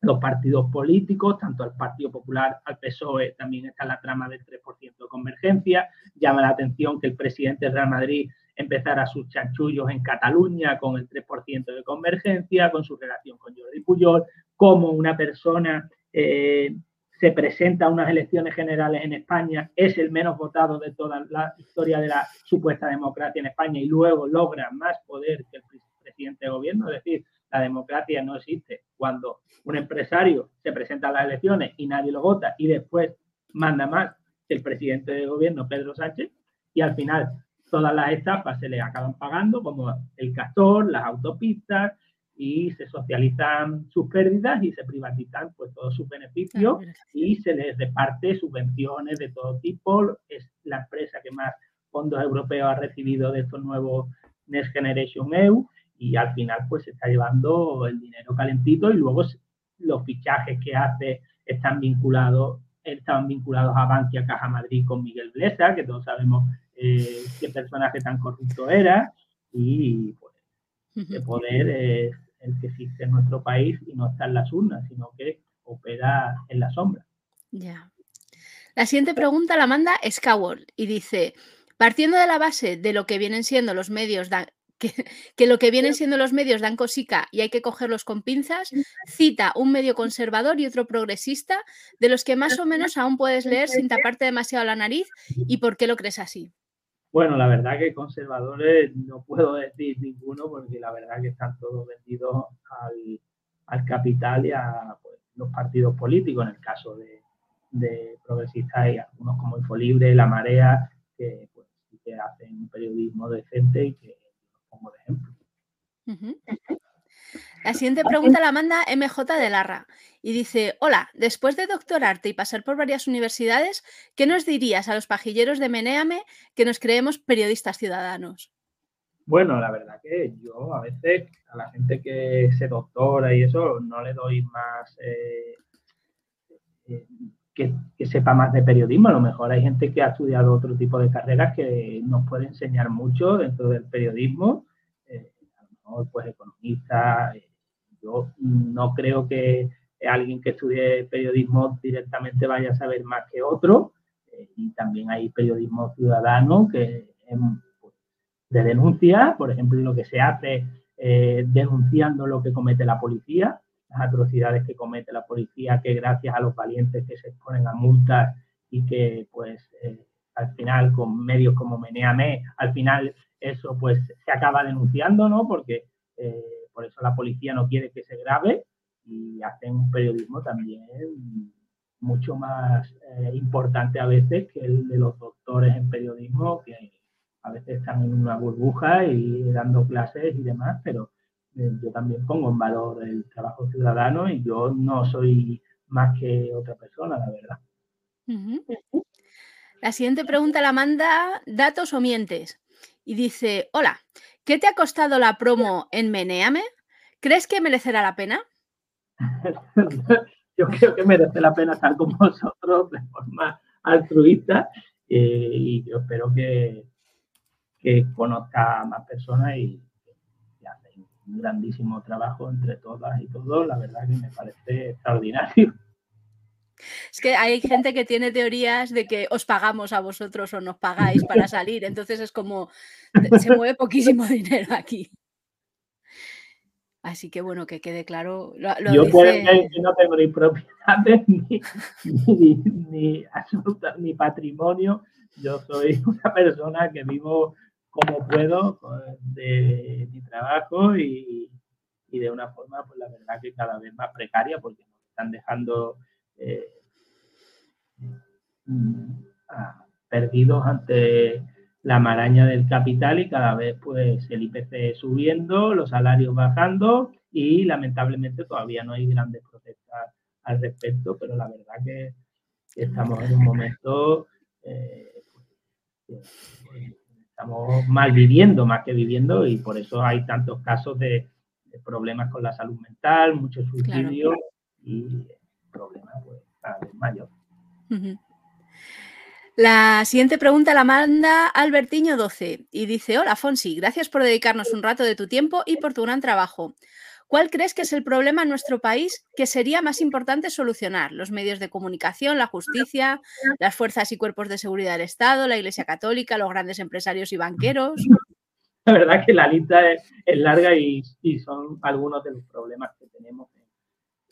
[0.00, 4.78] los partidos políticos, tanto al Partido Popular, al PSOE, también está la trama del 3%
[4.80, 5.88] de convergencia.
[6.14, 10.96] Llama la atención que el presidente del Real Madrid empezara sus chanchullos en Cataluña con
[10.96, 14.24] el 3% de convergencia, con su relación con Jordi Puyol,
[14.56, 16.74] como una persona eh,
[17.18, 21.54] se presenta a unas elecciones generales en España, es el menos votado de toda la
[21.58, 25.62] historia de la supuesta democracia en España y luego logra más poder que el
[26.02, 28.82] presidente de gobierno, es decir, la democracia no existe.
[28.96, 33.12] Cuando un empresario se presenta a las elecciones y nadie lo vota y después
[33.52, 34.14] manda más
[34.46, 36.30] que el presidente de gobierno, Pedro Sánchez,
[36.74, 37.32] y al final
[37.70, 41.92] todas las etapas se le acaban pagando, como el castor, las autopistas,
[42.36, 46.78] y se socializan sus pérdidas y se privatizan pues todos sus beneficios
[47.12, 50.18] y se les reparte subvenciones de todo tipo.
[50.28, 51.54] Es la empresa que más
[51.90, 54.10] fondos europeos ha recibido de estos nuevos
[54.46, 55.66] Next Generation EU
[55.98, 59.24] y al final pues se está llevando el dinero calentito y luego
[59.78, 65.74] los fichajes que hace están vinculados estaban vinculados a Bankia Caja Madrid con Miguel Blesa,
[65.74, 69.12] que todos sabemos eh, qué personaje tan corrupto era,
[69.52, 70.34] y pues
[70.94, 74.86] el poder es el que existe en nuestro país y no está en las urnas,
[74.88, 77.04] sino que opera en la sombra.
[77.50, 77.90] Ya.
[78.74, 81.34] La siguiente pregunta la manda Skyward y dice,
[81.76, 84.28] partiendo de la base de lo que vienen siendo los medios
[85.36, 88.70] que, lo que vienen siendo los medios dan cosica y hay que cogerlos con pinzas,
[89.06, 91.58] cita un medio conservador y otro progresista,
[91.98, 95.08] de los que más o menos aún puedes leer sin taparte demasiado la nariz.
[95.28, 96.52] ¿Y por qué lo crees así?
[97.16, 101.86] Bueno, la verdad que conservadores no puedo decir ninguno porque la verdad que están todos
[101.86, 102.44] vendidos
[103.64, 109.38] al, capital y a pues, los partidos políticos, en el caso de, progresistas y algunos
[109.38, 111.66] como Infolibre, La Marea, que, pues,
[112.04, 114.18] que hacen un periodismo decente y que
[114.68, 115.32] como de ejemplo.
[117.66, 119.88] La siguiente pregunta la manda MJ de Larra
[120.22, 123.82] y dice, hola, después de doctorarte y pasar por varias universidades,
[124.14, 126.22] ¿qué nos dirías a los pajilleros de Menéame
[126.54, 128.52] que nos creemos periodistas ciudadanos?
[129.24, 133.80] Bueno, la verdad que yo a veces a la gente que se doctora y eso
[133.80, 135.56] no le doy más eh,
[136.86, 137.06] eh,
[137.52, 139.08] que, sepa más de periodismo.
[139.08, 142.46] A lo mejor hay gente que ha estudiado otro tipo de carreras que nos puede
[142.46, 144.66] enseñar mucho dentro del periodismo.
[145.08, 147.32] Eh, a lo mejor, pues, economista.
[147.96, 149.70] Eh, yo no creo que
[150.06, 153.92] alguien que estudie periodismo directamente vaya a saber más que otro.
[154.32, 157.14] Eh, y también hay periodismo ciudadano que
[157.80, 157.94] pues,
[158.50, 160.64] de denuncia, por ejemplo, lo que se hace
[160.96, 166.34] eh, denunciando lo que comete la policía, las atrocidades que comete la policía, que gracias
[166.34, 168.34] a los valientes que se exponen a multas
[168.70, 169.70] y que pues
[170.34, 175.46] al final con medios como Meneame, al final eso pues se acaba denunciando, ¿no?
[175.46, 175.84] Porque
[176.76, 178.66] por eso la policía no quiere que se grabe
[179.06, 180.84] y hacen un periodismo también
[182.00, 186.92] mucho más eh, importante a veces que el de los doctores en periodismo, que
[187.42, 191.12] a veces están en una burbuja y dando clases y demás, pero
[191.56, 196.54] eh, yo también pongo en valor el trabajo ciudadano y yo no soy más que
[196.54, 197.58] otra persona, la verdad.
[199.80, 202.60] La siguiente pregunta la manda Datos o Mientes
[203.02, 203.98] y dice, hola,
[204.46, 206.62] ¿qué te ha costado la promo en Meneame?
[207.20, 208.40] ¿Crees que merecerá la pena?
[210.56, 214.70] yo creo que merece la pena estar con vosotros de forma altruista
[215.08, 216.84] eh, y yo espero que,
[217.78, 219.82] que conozca a más personas y
[220.60, 223.66] que hacen un grandísimo trabajo entre todas y todos.
[223.66, 225.74] La verdad que me parece extraordinario.
[227.10, 230.76] Es que hay gente que tiene teorías de que os pagamos a vosotros o nos
[230.78, 232.70] pagáis para salir, entonces es como
[233.38, 235.10] se mueve poquísimo dinero aquí.
[237.02, 238.54] Así que bueno, que quede claro.
[238.92, 239.68] Yo dice...
[239.80, 241.60] no tengo ni propiedades, ni,
[242.90, 243.24] ni,
[243.98, 245.04] ni patrimonio.
[245.36, 247.54] Yo soy una persona que vivo
[247.90, 248.80] como puedo
[249.20, 251.50] de mi trabajo y,
[252.10, 255.98] de una forma, pues la verdad que cada vez más precaria porque nos están dejando
[256.38, 256.68] eh,
[258.66, 259.10] mm,
[260.08, 261.42] perdidos ante
[261.82, 267.64] la maraña del capital y cada vez pues el IPC subiendo, los salarios bajando y
[267.64, 272.14] lamentablemente todavía no hay grandes protestas al respecto, pero la verdad que
[272.74, 274.26] estamos en un momento,
[274.62, 275.22] eh,
[277.28, 281.28] estamos mal viviendo más que viviendo y por eso hay tantos casos de,
[281.84, 284.34] problemas con la salud mental, muchos suicidios
[284.82, 285.26] y
[285.76, 287.28] problemas pues cada vez mayor.
[289.56, 294.82] La siguiente pregunta la manda Albertiño 12 y dice, hola Fonsi, gracias por dedicarnos un
[294.82, 296.74] rato de tu tiempo y por tu gran trabajo.
[297.26, 301.10] ¿Cuál crees que es el problema en nuestro país que sería más importante solucionar?
[301.10, 303.20] ¿Los medios de comunicación, la justicia,
[303.58, 307.36] las fuerzas y cuerpos de seguridad del Estado, la Iglesia Católica, los grandes empresarios y
[307.36, 308.00] banqueros?
[308.84, 311.02] La verdad que la lista es, larga y,
[311.44, 313.48] son algunos de los problemas que tenemos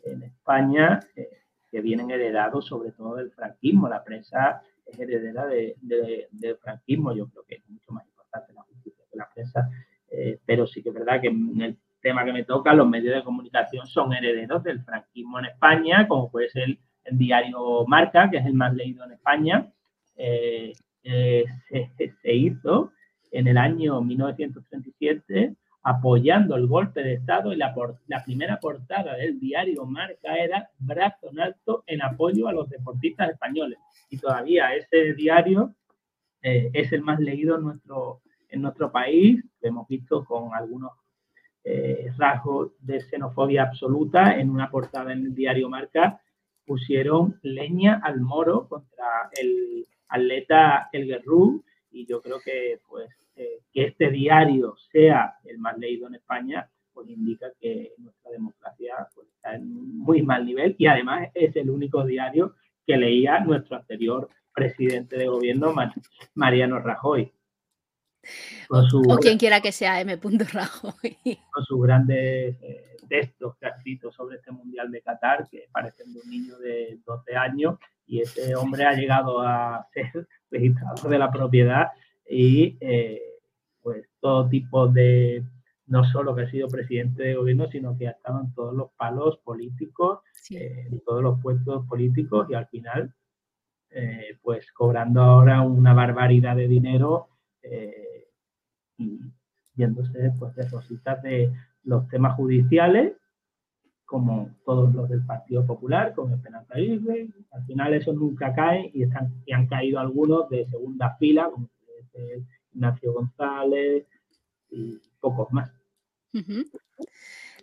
[0.04, 1.28] en, España eh,
[1.70, 3.88] que vienen heredados sobre todo del franquismo.
[3.88, 7.14] La prensa es heredera de, del franquismo.
[7.14, 9.70] Yo creo que es mucho más importante la justicia que la prensa,
[10.10, 13.14] eh, pero sí que es verdad que en el tema que me toca, los medios
[13.14, 18.38] de comunicación son herederos del franquismo en España, como puede ser el diario Marca, que
[18.38, 19.72] es el más leído en España.
[20.16, 21.44] Eh, eh,
[22.22, 22.92] se, hizo
[23.30, 27.74] en el año 1937 apoyando el golpe de Estado y la,
[28.06, 33.30] la primera portada del diario Marca era brazo en alto en apoyo a los deportistas
[33.30, 35.74] españoles y todavía ese diario
[36.42, 39.42] eh, es el más leído en nuestro, en nuestro país.
[39.60, 40.92] Lo hemos visto con algunos
[41.64, 44.38] eh, rasgos de xenofobia absoluta.
[44.38, 46.20] En una portada en el diario Marca
[46.66, 53.60] pusieron leña al moro contra el atleta El Guerrú y yo creo que pues eh,
[53.72, 59.26] que este diario sea el más leído en España pues indica que nuestra democracia pues,
[59.34, 62.54] está en muy mal nivel y además es el único diario
[62.86, 65.74] que leía nuestro anterior presidente de gobierno,
[66.34, 67.32] Mariano Rajoy.
[68.70, 70.16] o quien quiera que sea M.
[70.52, 71.18] Rajoy.
[71.50, 76.14] Con sus grandes eh, textos que ha escrito sobre este Mundial de Qatar, que parecen
[76.14, 81.18] de un niño de 12 años, y ese hombre ha llegado a ser registrador de
[81.18, 81.88] la propiedad
[82.28, 83.20] y eh,
[83.82, 85.44] pues todo tipo de
[85.86, 88.90] no solo que ha sido presidente de gobierno, sino que ha estado en todos los
[88.92, 93.14] palos políticos, eh, en todos los puestos políticos y al final,
[93.90, 97.28] eh, pues cobrando ahora una barbaridad de dinero
[98.98, 99.18] y
[99.74, 103.14] yéndose pues de rositas de los temas judiciales,
[104.04, 107.28] como todos los del Partido Popular, con Esperanza Aguirre.
[107.52, 111.68] Al final eso nunca cae y, están, y han caído algunos de segunda fila, como
[112.72, 114.06] Ignacio González,
[114.70, 115.70] y pocos más.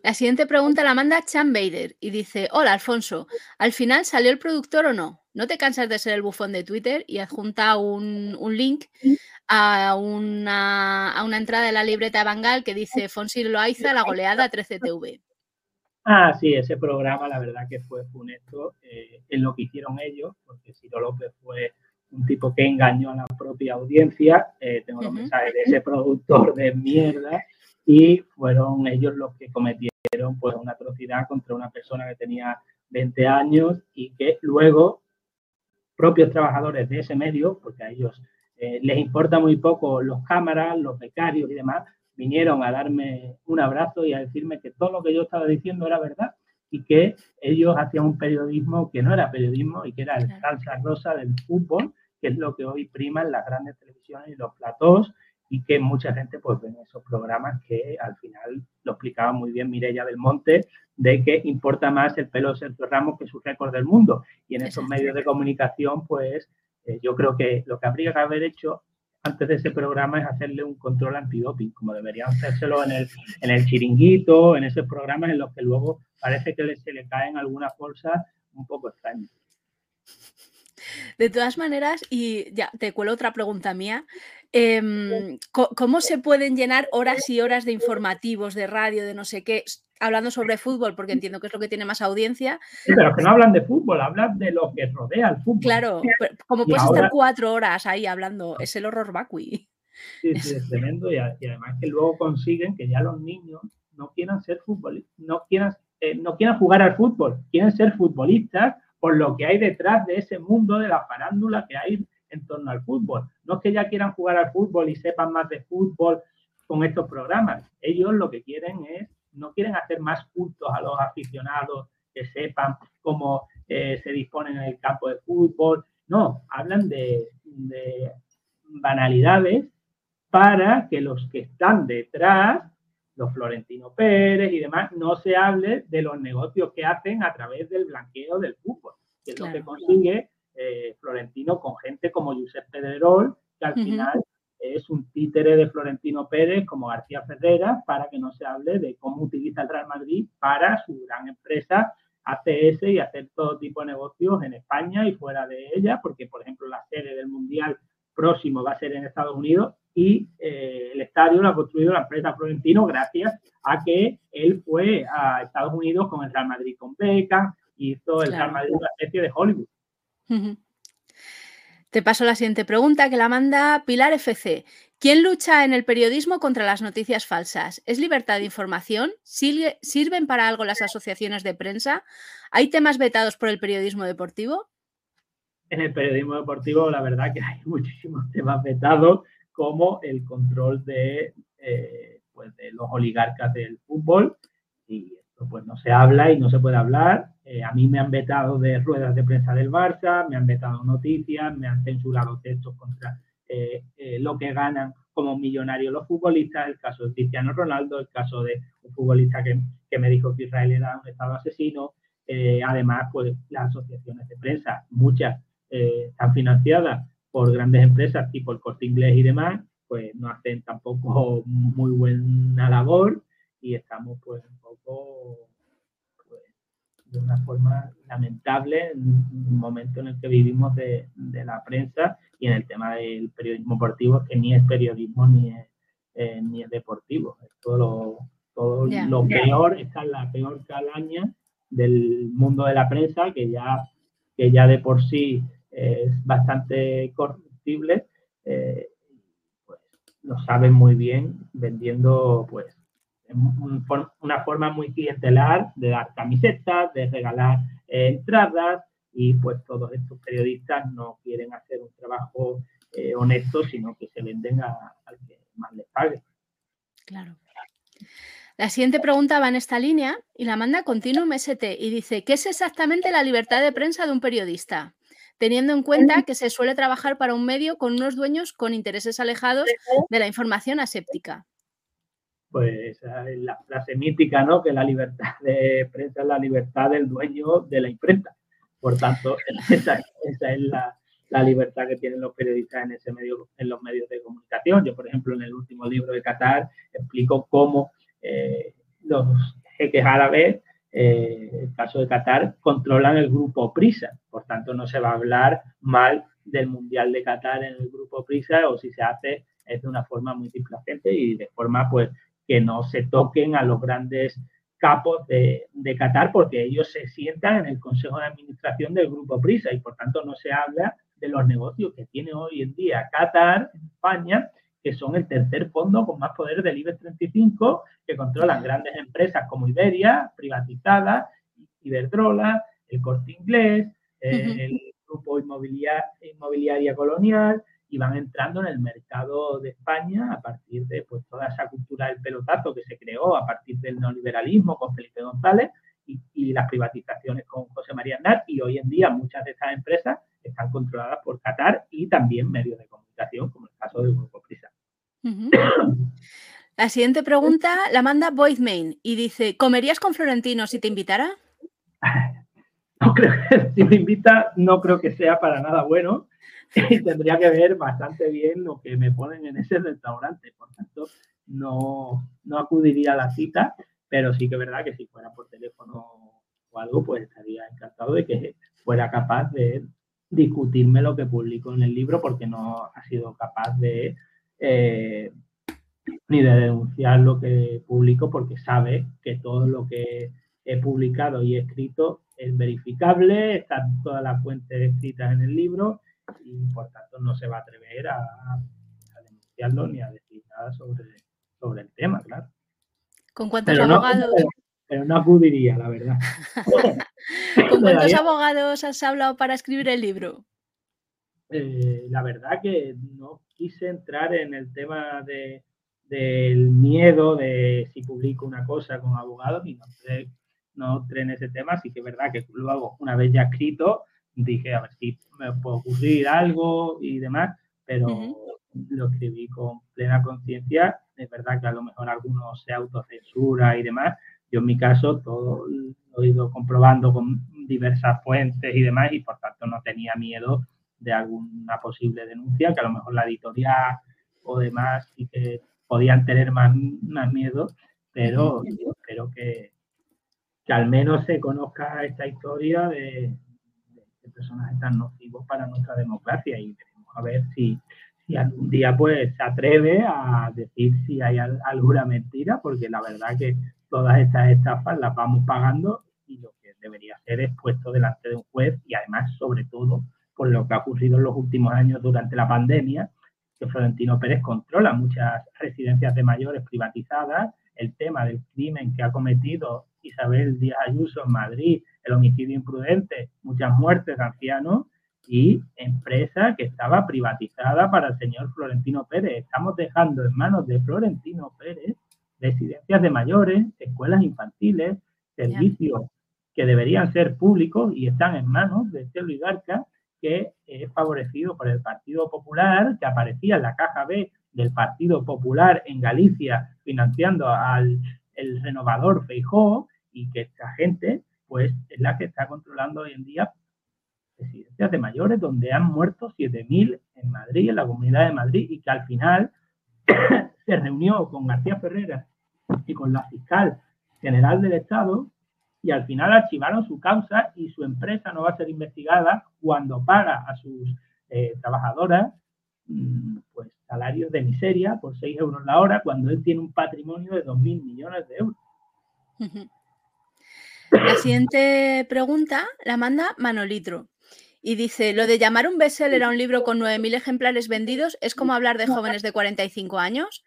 [0.04, 3.28] La siguiente pregunta la manda Chan Bader y dice, hola Alfonso,
[3.60, 5.22] ¿al final salió el productor o no?
[5.34, 7.06] ¿No te cansas de ser el bufón de Twitter?
[7.08, 8.86] Y adjunta un, un link
[9.47, 14.04] a una, a una, entrada de la libreta de Bangal que dice Fonsi Loaiza, la
[14.04, 15.22] goleada 13TV.
[16.04, 20.36] Ah, sí, ese programa la verdad que fue funesto eh, en lo que hicieron ellos,
[20.45, 21.76] porque Ciro López fue
[22.12, 24.53] un tipo que engañó a la propia audiencia.
[24.59, 27.43] Eh, tengo los mensajes de ese productor de mierda
[27.86, 32.59] y fueron ellos los que cometieron pues una atrocidad contra una persona que tenía
[32.89, 35.01] 20 años y que luego
[35.95, 38.22] propios trabajadores de ese medio, porque a ellos
[38.57, 41.86] eh, les importa muy poco los cámaras, los becarios y demás,
[42.16, 45.88] vinieron a darme un abrazo y a decirme que todo lo que yo estaba diciendo
[45.88, 46.36] era verdad
[46.70, 50.78] y que ellos hacían un periodismo que no era periodismo y que era el salsa
[50.84, 54.53] rosa del fútbol, que es lo que hoy prima en las grandes televisiones y los
[54.55, 55.11] platós
[55.49, 59.69] y que mucha gente pues ve esos programas que al final lo explicaba muy bien
[59.69, 63.74] Mireia del Monte, de que importa más el pelo de Sergio Ramos que su récord
[63.74, 64.24] del mundo.
[64.47, 66.47] Y en esos medios de comunicación, pues
[66.86, 68.84] eh, yo creo que lo que habría que haber hecho
[69.24, 73.09] antes de ese programa es hacerle un control antidoping, como deberían hacérselo en el,
[73.41, 77.38] en el chiringuito, en esos programas en los que luego parece que se le caen
[77.38, 79.30] algunas bolsas un poco extrañas.
[81.22, 84.05] De todas maneras, y ya te cuelo otra pregunta mía,
[84.51, 89.43] em, ¿cómo se pueden llenar horas y horas de informativos, de radio, de no sé
[89.43, 89.63] qué,
[89.99, 92.59] hablando sobre fútbol, porque entiendo que es lo que tiene más audiencia?
[92.72, 95.61] Sí, pero que no hablan de fútbol, hablan de lo que rodea el fútbol.
[95.61, 96.01] Claro,
[96.47, 99.69] como puedes estar cuatro horas ahí hablando, es el horror vacui.
[100.22, 103.61] Sí, sí, es tremendo y, además que luego consiguen que ya los niños
[103.95, 108.74] no quieran ser futbolistas, no quieran, eh, no quieran jugar al fútbol, quieren ser futbolistas
[109.02, 112.70] por lo que hay detrás de ese mundo de la farándula que hay en torno
[112.70, 113.28] al fútbol.
[113.43, 116.22] No es que ya quieran jugar al fútbol y sepan más de fútbol
[116.68, 117.68] con estos programas.
[117.82, 122.78] Ellos lo que quieren es, no quieren hacer más cultos a los aficionados que sepan
[123.02, 125.84] cómo eh, se disponen en el campo de fútbol.
[126.08, 128.12] No, hablan de, de
[128.66, 129.66] banalidades
[130.30, 132.70] para que los que están detrás
[133.22, 137.69] los Florentino Pérez y demás, no se hable de los negocios que hacen a través
[137.69, 138.93] del blanqueo del fútbol,
[139.24, 144.24] que es lo que consigue eh, Florentino con gente como Josep Pedrerol, que al final
[144.57, 148.95] es un títere de Florentino Pérez como García Ferreira, para que no se hable de
[148.95, 151.93] cómo utiliza el Real Madrid para su gran empresa
[152.24, 156.41] ACS y hacer todo tipo de negocios en España y fuera de ella, porque por
[156.41, 157.78] ejemplo la sede del Mundial
[158.22, 162.01] próximo va a ser en Estados Unidos y eh, el estadio lo ha construido la
[162.01, 166.95] empresa Florentino gracias a que él fue a Estados Unidos con el Real Madrid con
[166.95, 169.67] Beckham y hizo el Real Madrid una especie de Hollywood.
[171.89, 174.65] Te paso la siguiente pregunta que la manda Pilar FC.
[174.99, 177.82] ¿Quién lucha en el periodismo contra las noticias falsas?
[177.88, 179.11] ¿Es libertad de información?
[179.24, 182.03] ¿Sirven para algo las asociaciones de prensa?
[182.51, 184.69] ¿Hay temas vetados por el periodismo deportivo?
[185.72, 189.22] En el periodismo deportivo, la verdad que hay muchísimos temas vetados
[189.53, 194.36] como el control de, eh, pues de los oligarcas del fútbol
[194.86, 197.28] y esto pues no se habla y no se puede hablar.
[197.45, 200.84] Eh, a mí me han vetado de ruedas de prensa del Barça, me han vetado
[200.84, 203.17] noticias, me han censurado textos contra
[203.47, 203.84] eh,
[204.19, 208.61] lo que ganan como millonarios los futbolistas, el caso de Cristiano Ronaldo, el caso de
[208.82, 209.57] un futbolista que,
[209.89, 211.93] que me dijo que Israel era un estado asesino.
[212.67, 215.39] además, pues las asociaciones de prensa, muchas
[215.72, 221.43] están financiadas por grandes empresas tipo el corte inglés y demás, pues no hacen tampoco
[221.45, 223.24] muy buena labor
[223.61, 225.38] y estamos pues un poco
[226.28, 226.41] pues,
[227.05, 232.47] de una forma lamentable en un momento en el que vivimos de, la prensa y
[232.47, 235.67] en el tema del periodismo deportivo que ni es periodismo ni es,
[236.15, 238.17] eh, ni es deportivo, es todo lo,
[238.53, 241.34] todo lo peor, está en la peor calaña
[241.69, 243.88] del mundo de la prensa que ya,
[244.36, 248.07] que ya de por sí es bastante corruptible,
[248.45, 248.89] eh,
[249.65, 249.80] pues
[250.24, 252.76] lo saben muy bien vendiendo pues
[254.19, 260.19] una forma muy clientelar de dar camisetas, de regalar eh, entradas y pues todos estos
[260.19, 262.63] periodistas no quieren hacer un trabajo
[262.93, 266.22] eh, honesto, sino que se venden al que más les pague.
[267.05, 267.36] Claro.
[268.57, 272.34] La siguiente pregunta va en esta línea y la manda Continuum ST y dice, ¿qué
[272.34, 274.93] es exactamente la libertad de prensa de un periodista?
[275.42, 279.20] Teniendo en cuenta que se suele trabajar para un medio con unos dueños con intereses
[279.20, 279.68] alejados
[280.08, 281.48] de la información aséptica.
[282.52, 284.62] Pues la frase mítica, ¿no?
[284.62, 288.36] Que la libertad de prensa es la libertad del dueño de la imprenta.
[288.80, 289.36] Por tanto,
[289.72, 294.22] esa, es la, libertad que tienen los periodistas en ese medio, en los medios de
[294.22, 294.86] comunicación.
[294.86, 298.76] Yo, por ejemplo, en el último libro de Qatar explico cómo eh,
[299.06, 299.26] los
[299.80, 300.62] jeques árabes
[300.92, 304.10] eh, el caso de Qatar, controlan el grupo Prisa.
[304.30, 308.26] Por tanto, no se va a hablar mal del Mundial de Qatar en el grupo
[308.26, 312.10] Prisa o si se hace es de una forma muy displicente y de forma pues
[312.48, 314.39] que no se toquen a los grandes
[314.78, 319.39] capos de, de, Qatar porque ellos se sientan en el Consejo de Administración del Grupo
[319.39, 323.08] Prisa y por tanto no se habla de los negocios que tiene hoy en día
[323.12, 324.50] Qatar, España,
[324.84, 329.47] que son el tercer fondo con más poder del IBEX 35, que controlan grandes empresas
[329.49, 331.29] como Iberia, privatizadas,
[331.82, 333.88] Iberdrola, el Corte Inglés,
[334.19, 340.88] el Grupo Inmobiliaria, Inmobiliaria Colonial, y van entrando en el mercado de España a partir
[340.88, 344.95] de pues, toda esa cultura del pelotazo que se creó a partir del neoliberalismo con
[344.95, 345.71] Felipe González
[346.05, 348.43] y, las privatizaciones con José María Aznar.
[348.47, 352.79] Y hoy en día muchas de estas empresas están controladas por Qatar y también medios
[352.79, 353.11] de comunicación,
[353.51, 354.72] como el caso del Grupo Prisa.
[356.78, 361.32] La siguiente pregunta la manda Main y dice, ¿comerías con Florentino si te invitara?
[362.99, 366.28] No creo que si me invita, no creo que sea para nada bueno
[366.89, 370.53] y tendría que ver bastante bien lo que me ponen en ese restaurante.
[370.55, 371.07] Por tanto,
[371.47, 373.76] no, no acudiría a la cita,
[374.07, 378.13] pero sí que es verdad que si fuera por teléfono o algo, pues estaría encantado
[378.13, 379.84] de que fuera capaz de
[380.32, 384.15] discutirme lo que publico en el libro porque no ha sido capaz de
[384.57, 385.34] eh,
[386.29, 390.32] ni de denunciar lo que publico porque sabe que todo lo que
[390.63, 396.01] he publicado y escrito es verificable, están todas las fuentes escritas en el libro
[396.43, 398.19] y por tanto no se va a atrever a,
[399.25, 401.03] denunciarlo ni a decir nada sobre,
[401.59, 402.47] sobre el tema, claro.
[403.34, 404.32] ¿Con cuántos abogados?
[404.92, 406.18] Pero, no acudiría, la verdad.
[407.70, 410.44] ¿Con cuántos abogados has hablado para escribir el libro?
[411.50, 415.64] Eh, la verdad que no quise entrar en el tema de,
[416.06, 420.30] del miedo de si publico una cosa con abogados y no entré,
[420.76, 424.04] no entré en ese tema, así que es verdad que luego, una vez ya escrito,
[424.36, 428.36] dije a ver si me puede ocurrir algo y demás, pero
[428.89, 431.00] lo escribí con plena conciencia.
[431.16, 434.18] Es verdad que a lo mejor algunos se autocensura y demás.
[434.52, 439.22] Yo en mi caso todo lo he ido comprobando con diversas fuentes y demás y
[439.22, 440.68] por tanto no tenía miedo
[440.99, 443.97] de alguna posible denuncia, que a lo mejor la editorial
[444.43, 447.68] o demás sí que podían tener más, más miedo,
[448.12, 449.72] pero yo espero que,
[450.66, 453.36] que al menos se conozca esta historia de,
[454.34, 457.78] personajes tan nocivos para nuestra democracia y veremos a ver si,
[458.26, 463.38] si algún día pues se atreve a decir si hay alguna mentira, porque la verdad
[463.38, 463.58] que
[463.92, 468.36] todas estas estafas las vamos pagando y lo que debería ser es puesto delante de
[468.38, 472.02] un juez y además sobre todo por lo que ha ocurrido en los últimos años
[472.02, 473.12] durante la pandemia,
[473.60, 479.12] que Florentino Pérez controla muchas residencias de mayores privatizadas, el tema del crimen que ha
[479.12, 484.86] cometido Isabel Díaz Ayuso en Madrid, el homicidio imprudente, muchas muertes de ancianos
[485.28, 489.44] y empresa que estaba privatizada para el señor Florentino Pérez.
[489.44, 491.98] Estamos dejando en manos de Florentino Pérez
[492.42, 494.98] residencias de mayores, escuelas infantiles,
[495.36, 496.02] servicios
[496.54, 499.86] que deberían ser públicos y están en manos de este oligarca
[500.22, 505.24] que es favorecido por el Partido Popular, que aparecía en la caja B del Partido
[505.24, 508.02] Popular en Galicia financiando al
[508.36, 513.24] el renovador Feijó y que esta gente pues es la que está controlando hoy en
[513.24, 513.52] día
[514.38, 518.80] residencias de mayores donde han muerto 7.000 en Madrid, en la Comunidad de Madrid, y
[518.80, 519.52] que al final
[520.66, 522.28] se reunió con García Ferreira
[522.86, 523.82] y con la fiscal
[524.22, 525.28] general del Estado
[525.84, 530.03] y al final archivaron su causa y su empresa no va a ser investigada cuando
[530.03, 530.89] paga a sus
[531.30, 532.34] eh, trabajadoras
[532.88, 537.34] mm, pues salarios de miseria por 6 euros la hora cuando él tiene un patrimonio
[537.34, 538.55] de 2.000 millones de euros.
[540.91, 544.07] La siguiente pregunta la manda Manolitro
[544.61, 548.36] y dice, lo de llamar un bestseller a un libro con 9.000 ejemplares vendidos es
[548.36, 550.43] como hablar de jóvenes de 45 años.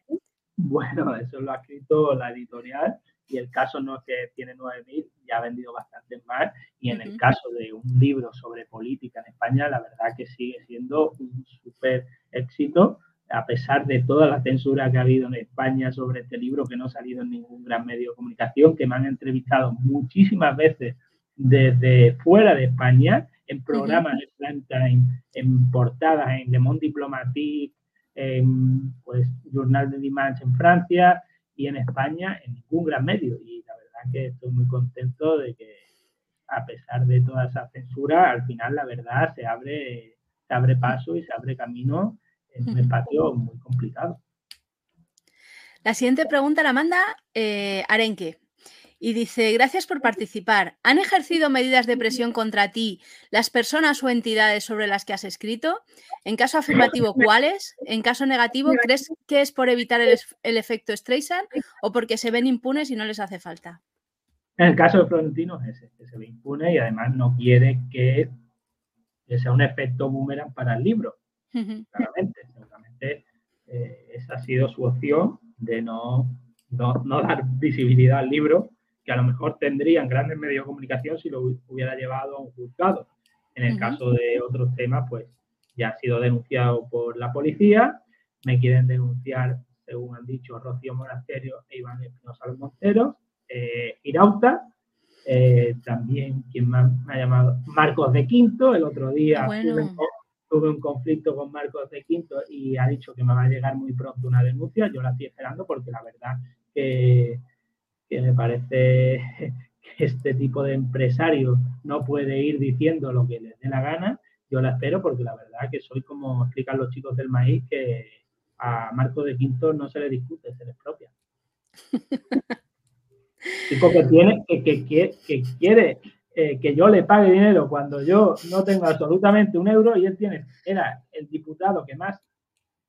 [0.67, 2.97] Bueno, eso lo ha escrito la editorial
[3.29, 6.53] y el caso no es que tiene 9.000, ya ha vendido bastante más.
[6.81, 10.65] Y en el caso de un libro sobre política en España, la verdad que sigue
[10.67, 12.99] siendo un súper éxito
[13.31, 16.77] a pesar de toda la censura que ha habido en España sobre este libro, que
[16.77, 20.97] no ha salido en ningún gran medio de comunicación, que me han entrevistado muchísimas veces
[21.37, 24.31] desde fuera de España, en programas de
[24.69, 27.75] time, en portadas, en Le Monde Diplomatique,
[28.15, 31.23] en pues, Journal de Dimanche en Francia
[31.57, 33.39] y en España, en ningún gran medio.
[33.45, 35.75] Y la verdad que estoy muy contento de que,
[36.49, 41.17] a pesar de toda esa censura, al final la verdad se abre, se abre paso
[41.17, 42.19] y se abre camino
[42.55, 44.21] es un espacio muy complicado.
[45.83, 46.99] La siguiente pregunta la manda
[47.35, 48.39] eh, Arenque
[49.05, 50.79] y dice, gracias por participar.
[50.83, 55.25] ¿Han ejercido medidas de presión contra ti las personas o entidades sobre las que has
[55.25, 55.83] escrito?
[56.25, 57.77] En caso afirmativo, ¿cuáles?
[57.85, 61.47] En caso negativo, ¿crees que es por evitar el, efecto Streisand
[61.83, 63.83] o porque se ven impunes y no les hace falta?
[64.57, 67.81] En el caso de Florentino es ese, que se ve impune y además no quiere
[67.91, 68.31] que
[69.37, 71.17] sea un efecto boomerang para el libro.
[71.51, 73.27] Claramente, seguramente
[73.67, 76.27] eh, esa ha sido su opción de no,
[76.71, 78.71] no, no, dar visibilidad al libro,
[79.05, 82.51] que a lo mejor tendrían grandes medios de comunicación si lo hubiera llevado a un
[82.53, 83.07] juzgado.
[83.55, 85.27] En el caso de otros temas, pues
[85.77, 88.01] ya ha sido denunciado por la policía,
[88.47, 94.69] me quieren denunciar, según han dicho Rocío Monasterio e Iván Espinosa Montero, eh, Irauta,
[95.27, 99.47] eh, también quien me ha, llamado Marcos de Quinto, el otro día
[100.49, 103.75] tuve, un conflicto con Marcos de Quinto y ha dicho que me va a llegar
[103.75, 106.39] muy pronto una denuncia, yo la estoy esperando porque la verdad
[106.73, 107.41] que,
[108.09, 109.23] que me parece
[109.97, 114.21] que este tipo de empresario no puede ir diciendo lo que les dé la gana
[114.51, 118.09] yo la espero porque la verdad que soy como explican los chicos del maíz que
[118.59, 121.11] a Marco de Quinto no se le discute, se le propia.
[123.69, 125.99] Chico que tiene, que, que, quiere
[126.35, 130.17] eh, que yo le pague dinero cuando yo no tengo absolutamente un euro y él
[130.17, 132.23] tiene, era el diputado que más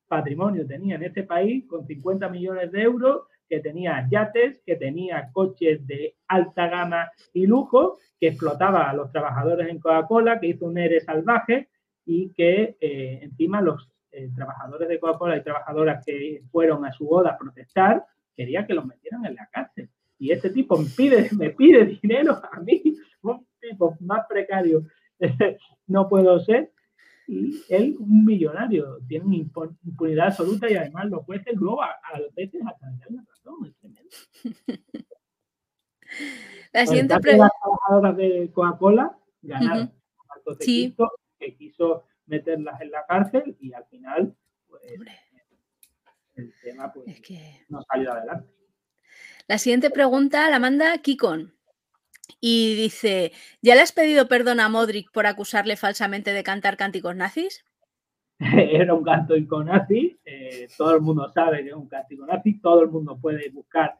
[0.07, 5.29] patrimonio tenía en este país con 50 millones de euros, que tenía yates, que tenía
[5.31, 10.65] coches de alta gama y lujo que explotaba a los trabajadores en Coca-Cola, que hizo
[10.65, 11.69] un ERE salvaje
[12.05, 17.05] y que eh, encima los eh, trabajadores de Coca-Cola y trabajadoras que fueron a su
[17.05, 19.89] boda a protestar, quería que los metieran en la cárcel.
[20.17, 22.81] Y este tipo me pide, me pide dinero a mí,
[23.23, 24.83] un tipo más precario
[25.87, 26.71] no puedo ser.
[27.27, 32.61] Y él, un millonario, tiene impunidad absoluta y además los jueces luego a, a veces
[32.65, 34.09] hasta le dan la razón, es tremendo.
[36.73, 37.45] La siguiente pregunta.
[37.45, 39.93] Las trabajadoras de Coca-Cola ganaron.
[40.59, 40.95] sí.
[41.39, 44.35] que quiso meterlas en la cárcel y al final,
[44.67, 44.83] pues,
[46.35, 47.05] el tema pues,
[47.69, 48.53] no salió adelante.
[49.47, 51.54] La siguiente pregunta la manda Kikon.
[52.39, 57.15] Y dice, ¿ya le has pedido perdón a Modric por acusarle falsamente de cantar cánticos
[57.15, 57.65] nazis?
[58.39, 62.81] Era un cántico nazi, eh, todo el mundo sabe que es un cántico nazi, todo
[62.81, 63.97] el mundo puede buscar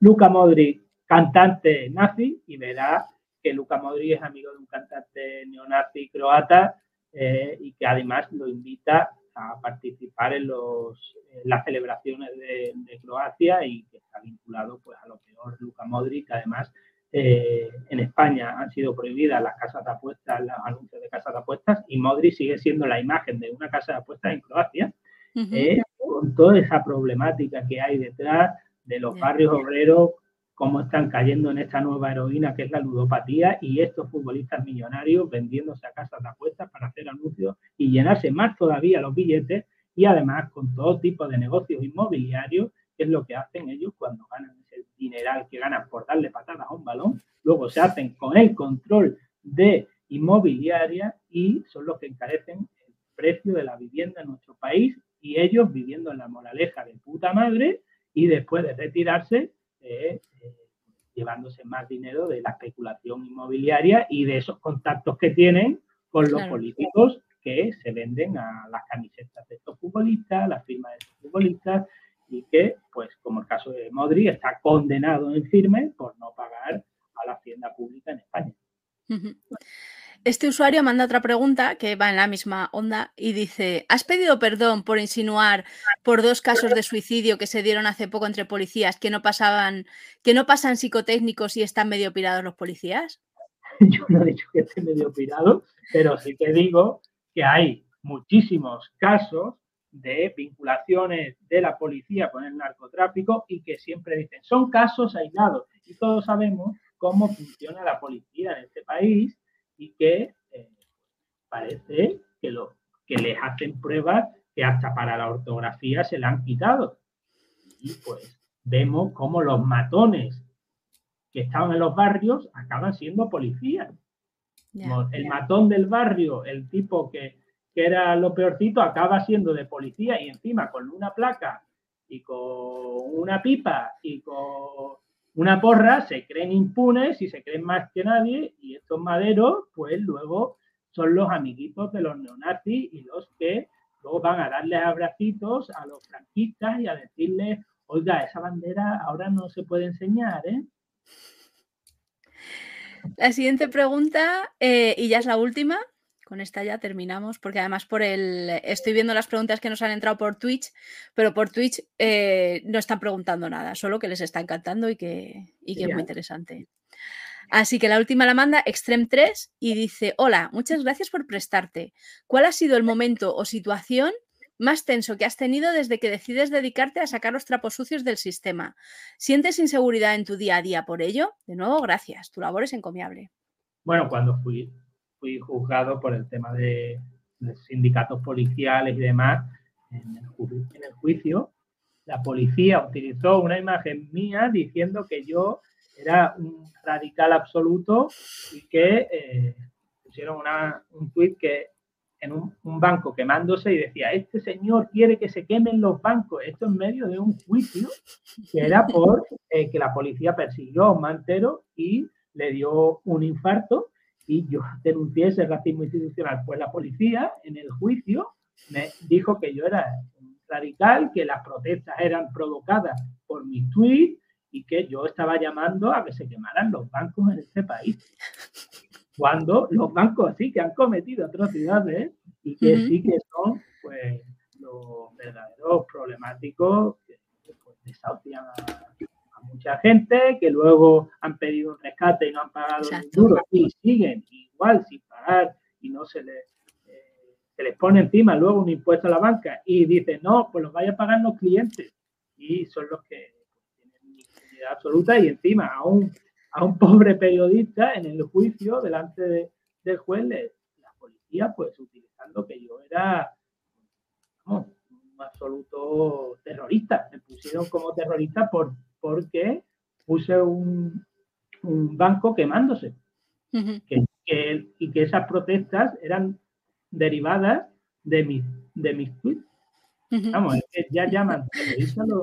[0.00, 3.06] Luca Modric cantante nazi y verá
[3.42, 8.48] que Luka Modric es amigo de un cantante neonazi croata eh, y que además lo
[8.48, 15.06] invita a participar en, los, las celebraciones de, Croacia y que está vinculado pues, a
[15.06, 16.30] lo peor Luka Modric.
[16.32, 16.72] Además,
[17.12, 21.38] eh, en España han sido prohibidas las casas de apuestas, los anuncios de casas de
[21.38, 24.92] apuestas y Modric sigue siendo la imagen de una casa de apuestas en Croacia,
[25.34, 30.10] eh, con toda esa problemática que hay detrás de los barrios obreros
[30.58, 35.30] cómo están cayendo en esta nueva heroína que es la ludopatía y estos futbolistas millonarios
[35.30, 40.06] vendiéndose a casas de apuestas para hacer anuncios y llenarse más todavía los billetes y
[40.06, 44.57] además con todo tipo de negocios inmobiliarios, que es lo que hacen ellos cuando ganan
[44.80, 48.54] ese dineral que ganan por darle patadas a un balón, luego se hacen con el
[48.54, 54.54] control de inmobiliaria y son los que encarecen el precio de la vivienda en nuestro
[54.54, 57.82] país y ellos viviendo en la moraleja de puta madre
[58.14, 60.20] y después de retirarse eh,
[61.14, 66.42] llevándose más dinero de la especulación inmobiliaria y de esos contactos que tienen con los
[66.44, 71.86] políticos que se venden a las camisetas de estos futbolistas, las firmas de estos futbolistas
[72.28, 76.84] y que, pues como el caso de Modri, está condenado en firme por no pagar
[77.14, 78.52] a la hacienda pública en España.
[80.24, 84.38] Este usuario manda otra pregunta que va en la misma onda y dice, ¿has pedido
[84.38, 85.64] perdón por insinuar
[86.02, 89.86] por dos casos de suicidio que se dieron hace poco entre policías que no pasaban,
[90.22, 93.20] que no pasan psicotécnicos y están medio pirados los policías?
[93.80, 97.00] Yo no he dicho que esté medio pirado, pero sí que digo
[97.34, 99.54] que hay muchísimos casos
[99.90, 105.64] de vinculaciones de la policía con el narcotráfico y que siempre dicen, son casos aislados.
[105.86, 109.38] Y todos sabemos cómo funciona la policía en este país
[109.76, 110.68] y que eh,
[111.48, 112.74] parece que, lo,
[113.06, 116.98] que les hacen pruebas que hasta para la ortografía se la han quitado.
[117.80, 120.42] Y pues vemos cómo los matones
[121.32, 123.92] que estaban en los barrios acaban siendo policías.
[125.12, 127.38] el matón del barrio, el tipo que,
[127.78, 131.62] que era lo peorcito, acaba siendo de policía y encima con una placa
[132.08, 134.96] y con una pipa y con
[135.36, 140.00] una porra, se creen impunes y se creen más que nadie y estos maderos, pues
[140.00, 140.58] luego
[140.90, 143.68] son los amiguitos de los neonazis y los que
[144.02, 149.30] luego van a darles abracitos a los franquistas y a decirles, oiga, esa bandera ahora
[149.30, 150.64] no se puede enseñar, ¿eh?
[153.16, 155.78] La siguiente pregunta, eh, y ya es la última,
[156.28, 159.92] con esta ya terminamos, porque además por el estoy viendo las preguntas que nos han
[159.92, 160.74] entrado por Twitch,
[161.14, 165.46] pero por Twitch eh, no están preguntando nada, solo que les está encantando y que,
[165.62, 166.68] y que es muy interesante.
[167.50, 171.94] Así que la última la manda Extreme 3 y dice, hola, muchas gracias por prestarte.
[172.26, 174.12] ¿Cuál ha sido el momento o situación
[174.58, 178.18] más tenso que has tenido desde que decides dedicarte a sacar los trapos sucios del
[178.18, 178.76] sistema?
[179.16, 181.32] ¿Sientes inseguridad en tu día a día por ello?
[181.46, 182.30] De nuevo, gracias.
[182.30, 183.30] Tu labor es encomiable.
[183.82, 184.70] Bueno, cuando fui,
[185.18, 187.00] fui juzgado por el tema de,
[187.66, 189.48] sindicatos policiales y demás,
[189.90, 191.52] en el juicio,
[192.08, 195.60] la policía utilizó una imagen mía diciendo que yo
[195.94, 198.08] era un radical absoluto
[198.54, 199.56] y que eh,
[200.02, 200.42] pusieron
[200.92, 201.66] un tuit que
[202.20, 206.42] en un, banco quemándose y decía, este señor quiere que se quemen los bancos.
[206.46, 207.88] Esto en medio de un juicio
[208.50, 213.22] que era por eh, que la policía persiguió a un mantero y le dio un
[213.22, 213.90] infarto
[214.28, 216.42] y yo denuncié ese racismo institucional.
[216.44, 218.34] Pues la policía en el juicio
[218.70, 219.86] me dijo que yo era
[220.46, 224.20] radical, que las protestas eran provocadas por mis tweets
[224.50, 227.96] y que yo estaba llamando a que se quemaran los bancos en este país.
[229.16, 232.12] Cuando los bancos sí que han cometido atrocidades
[232.42, 234.20] y que sí que son pues
[234.60, 237.18] los verdaderos problemáticos que
[237.64, 238.94] pues, desahucian a,
[239.42, 243.70] mucha gente, que luego han pedido un rescate y no han pagado un duro y
[243.82, 246.58] siguen igual sin pagar y no se les
[247.58, 250.72] se les pone encima luego un impuesto a la banca y dicen, no, pues los
[250.72, 251.92] vaya a pagar los clientes.
[252.36, 253.34] Y son los que
[253.74, 256.12] tienen impunidad absoluta y encima a un,
[256.52, 259.50] a un pobre periodista en el juicio delante
[259.82, 263.34] del juez, la policía pues utilizando que yo era
[264.46, 264.72] un
[265.18, 267.08] absoluto terrorista.
[267.10, 269.62] Me pusieron como terrorista por, porque
[270.06, 271.04] puse un,
[271.62, 272.94] banco quemándose.
[273.52, 276.38] y que esas protestas eran
[276.90, 277.66] derivadas
[278.04, 278.44] de mis,
[278.74, 279.44] de mis tweets.
[280.10, 282.22] Vamos, es que ya llaman terroristas a los,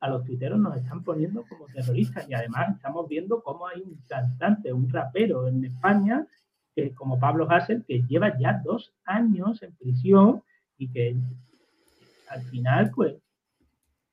[0.00, 4.00] a los, tuiteros, nos están poniendo como terroristas y además estamos viendo cómo hay un
[4.08, 6.26] cantante, un rapero en España,
[6.74, 10.42] que, como Pablo Hassel, que lleva ya dos años en prisión
[10.78, 11.16] y que
[12.30, 13.14] al final pues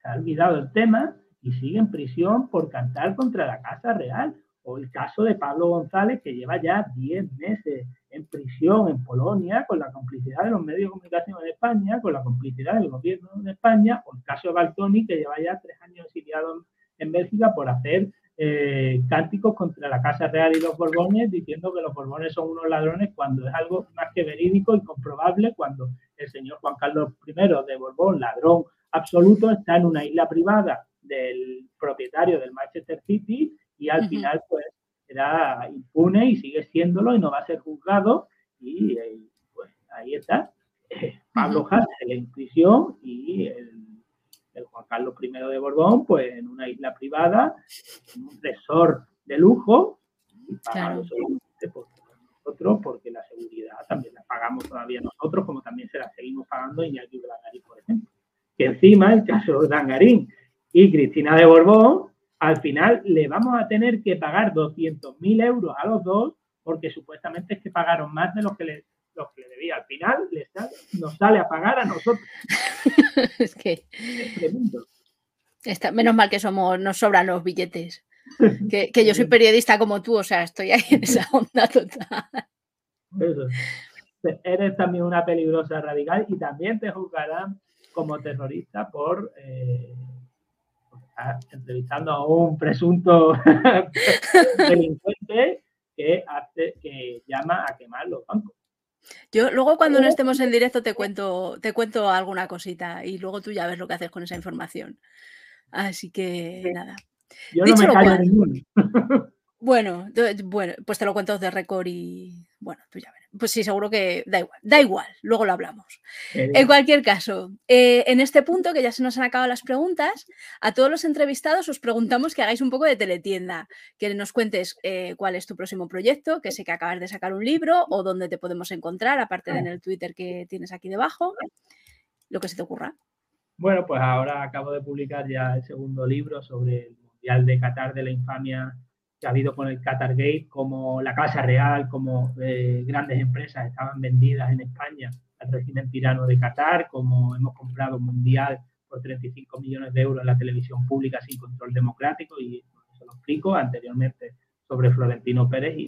[0.04, 4.36] se ha olvidado el tema y sigue en prisión por cantar contra la Casa Real.
[4.66, 9.66] O el caso de Pablo González, que lleva ya 10 meses en prisión en Polonia
[9.68, 13.30] con la complicidad de los medios de comunicación en España, con la complicidad del gobierno
[13.36, 16.66] de España, o el caso de Baltoni, que lleva ya tres años exiliado
[16.98, 21.82] en Bélgica por hacer eh, cánticos contra la Casa Real y los Borbones, diciendo que
[21.82, 26.30] los Borbones son unos ladrones, cuando es algo más que verídico y comprobable, cuando el
[26.30, 28.64] señor Juan Carlos I de Borbón, ladrón
[28.94, 34.66] absoluto, está en una isla privada del propietario del Manchester City y al final, pues,
[35.08, 38.28] era impune y sigue siéndolo y no va a ser juzgado.
[38.60, 39.20] Y eh,
[39.54, 40.52] pues ahí está.
[40.90, 43.72] Eh, Pablo Hassel en prisión y el,
[44.72, 47.56] Juan Carlos I de Borbón, pues en una isla privada,
[48.16, 50.00] en un resort de lujo,
[50.48, 51.04] y pagado
[51.74, 51.88] por
[52.46, 56.84] nosotros, porque la seguridad también la pagamos todavía nosotros, como también se la seguimos pagando
[56.84, 58.10] Iñaki Blangarín, por ejemplo.
[58.64, 60.34] Que encima el caso de Blangarín
[60.72, 65.86] y Cristina de Borbón al final le vamos a tener que pagar 200.000 euros a
[65.86, 68.86] los dos porque supuestamente es que pagaron más de lo que le,
[69.36, 69.76] que debía.
[69.76, 70.30] Al final
[70.94, 72.26] nos sale a pagar a nosotros.
[73.40, 73.84] es que...
[75.66, 78.06] Está, menos mal que somos, nos sobran los billetes.
[78.70, 82.24] Que, yo soy periodista como tú, o sea, estoy ahí en esa onda total.
[84.46, 87.60] Eres también una peligrosa radical y también te juzgarán
[87.94, 89.96] como terrorista por eh,
[91.52, 93.34] entrevistando a un presunto
[94.58, 95.64] delincuente
[95.96, 98.54] que, hace, que llama a quemar los bancos.
[99.32, 103.42] Yo luego cuando no estemos en directo te cuento, te cuento alguna cosita y luego
[103.42, 104.98] tú ya ves lo que haces con esa información.
[105.72, 106.96] Así que nada.
[107.54, 108.24] Yo no me callo
[109.64, 110.08] Bueno,
[110.44, 113.30] bueno, pues te lo cuento de récord y bueno, tú ya verás.
[113.40, 116.02] Pues sí, seguro que da igual, da igual, luego lo hablamos.
[116.34, 120.28] En cualquier caso, eh, en este punto, que ya se nos han acabado las preguntas,
[120.60, 124.78] a todos los entrevistados os preguntamos que hagáis un poco de teletienda, que nos cuentes
[124.84, 128.04] eh, cuál es tu próximo proyecto, que sé que acabas de sacar un libro o
[128.04, 131.36] dónde te podemos encontrar, aparte de en el Twitter que tienes aquí debajo,
[132.30, 132.96] lo que se te ocurra.
[133.56, 137.94] Bueno, pues ahora acabo de publicar ya el segundo libro sobre el Mundial de Qatar
[137.94, 138.76] de la Infamia
[139.24, 143.68] que ha habido con el Qatar Gate, como la Casa Real, como eh, grandes empresas
[143.68, 149.62] estaban vendidas en España al régimen tirano de Qatar, como hemos comprado Mundial por 35
[149.62, 154.36] millones de euros en la televisión pública sin control democrático, y eso lo explico anteriormente
[154.68, 155.86] sobre Florentino Pérez, y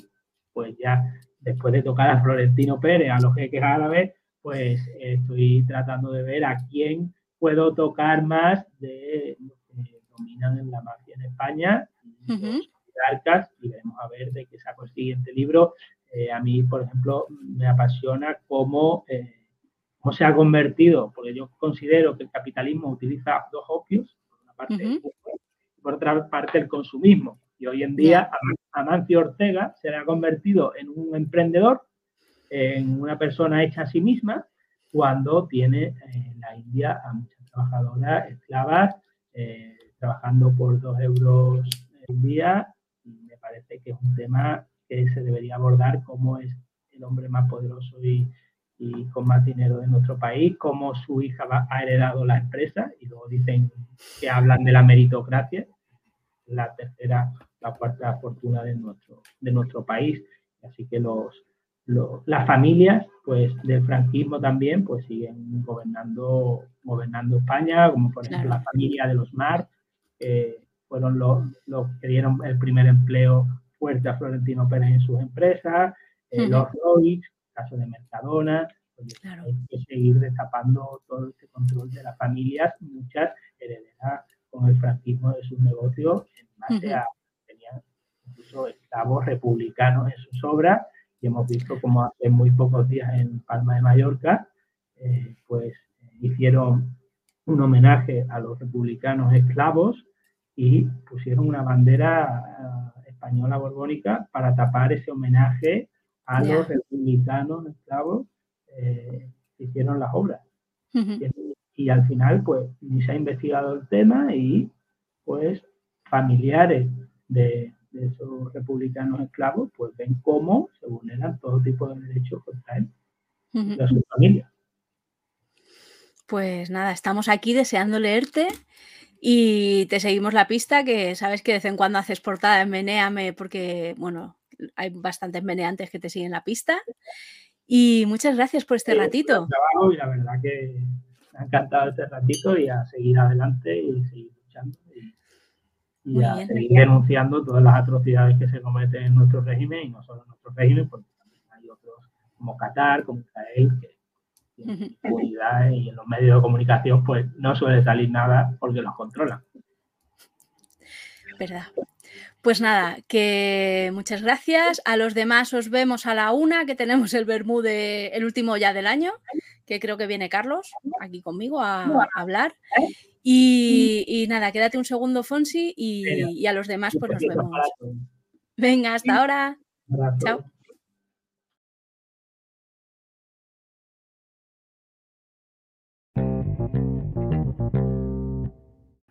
[0.53, 1.03] pues ya
[1.41, 6.45] después de tocar a Florentino Pérez, a los jeques árabes, pues estoy tratando de ver
[6.45, 11.89] a quién puedo tocar más de los que dominan en la mafia en España
[13.11, 15.75] arcas y veremos a ver de qué saco el siguiente libro.
[16.11, 19.45] Eh, a mí, por ejemplo, me apasiona cómo, eh,
[19.99, 24.53] cómo se ha convertido, porque yo considero que el capitalismo utiliza dos opios, por una
[24.53, 27.39] parte y por otra parte el consumismo.
[27.57, 28.29] Y hoy en día
[28.71, 31.87] Amancio Ortega se ha convertido en un emprendedor,
[32.49, 34.45] en una persona hecha a sí misma,
[34.91, 38.95] cuando tiene en la India a muchas trabajadoras esclavas
[39.33, 41.67] eh, trabajando por dos euros
[42.07, 42.74] el día.
[43.45, 46.51] Y parece que es un tema que se debería abordar como es
[46.91, 48.27] el hombre más poderoso y,
[49.13, 53.27] con más dinero de nuestro país, como su hija ha heredado la empresa y luego
[53.27, 53.71] dicen
[54.19, 55.65] que hablan de la meritocracia,
[56.47, 57.31] la tercera,
[57.61, 60.21] la cuarta fortuna de nuestro, de nuestro país.
[60.61, 61.33] Así que los,
[62.25, 68.61] las familias pues del franquismo también pues siguen gobernando, gobernando España, como por ejemplo la
[68.61, 69.67] familia de los Mar,
[70.19, 75.19] que fueron los, los que dieron el primer empleo fuerte a Florentino Pérez en sus
[75.19, 75.93] empresas,
[76.31, 77.21] eh, los Roy,
[77.53, 83.31] caso de Mercadona, pues, hay que seguir destapando todo este control de las familias, muchas
[83.59, 87.05] herederas con el franquismo de sus negocios en base a
[87.45, 87.81] tenían
[88.27, 90.85] incluso esclavos republicanos en sus obras
[91.19, 94.47] y hemos visto como hace muy pocos días en Palma de Mallorca
[94.95, 95.73] eh, pues
[96.21, 96.95] hicieron
[97.45, 100.05] un homenaje a los republicanos esclavos
[100.55, 105.89] y pusieron una bandera eh, española borbónica para tapar ese homenaje
[106.25, 108.25] a los republicanos esclavos
[108.77, 110.41] eh, que hicieron las obras.
[111.75, 114.71] y, al final, pues, ni se ha investigado el tema y,
[115.25, 115.61] pues,
[116.09, 116.87] familiares
[117.27, 122.89] de, esos republicanos esclavos, pues ven cómo se vulneran todo tipo de derechos contra él
[123.53, 124.51] y a su familia.
[126.27, 128.47] Pues nada, estamos aquí deseando leerte
[129.21, 132.69] y te seguimos la pista, que sabes que de vez en cuando haces portada en
[132.69, 134.37] Meneame porque, bueno,
[134.75, 136.77] hay bastantes meneantes que te siguen la pista.
[137.67, 139.47] Y muchas gracias por este ratito.
[139.91, 140.81] y la verdad que
[141.33, 144.77] me ha encantado este ratito y a seguir adelante y seguir luchando
[146.03, 150.03] y, a seguir denunciando todas las atrocidades que se cometen en nuestro régimen y no
[150.03, 151.95] solo en nuestro régimen, porque también hay otros
[152.37, 153.94] como Qatar, como Israel, que
[154.57, 159.43] y en los medios de comunicación pues no suele salir nada porque los controlan.
[161.39, 161.63] Verdad.
[162.41, 164.81] Pues nada, que muchas gracias.
[164.85, 168.71] A los demás os vemos a la una, que tenemos el Bermude, el último ya
[168.71, 169.13] del año,
[169.65, 172.55] que creo que viene Carlos aquí conmigo a, hablar.
[173.23, 177.67] Y, nada, quédate un segundo, Fonsi, y, y a los demás pues nos vemos.
[178.55, 179.57] Venga, hasta ahora.
[180.23, 180.45] Chao.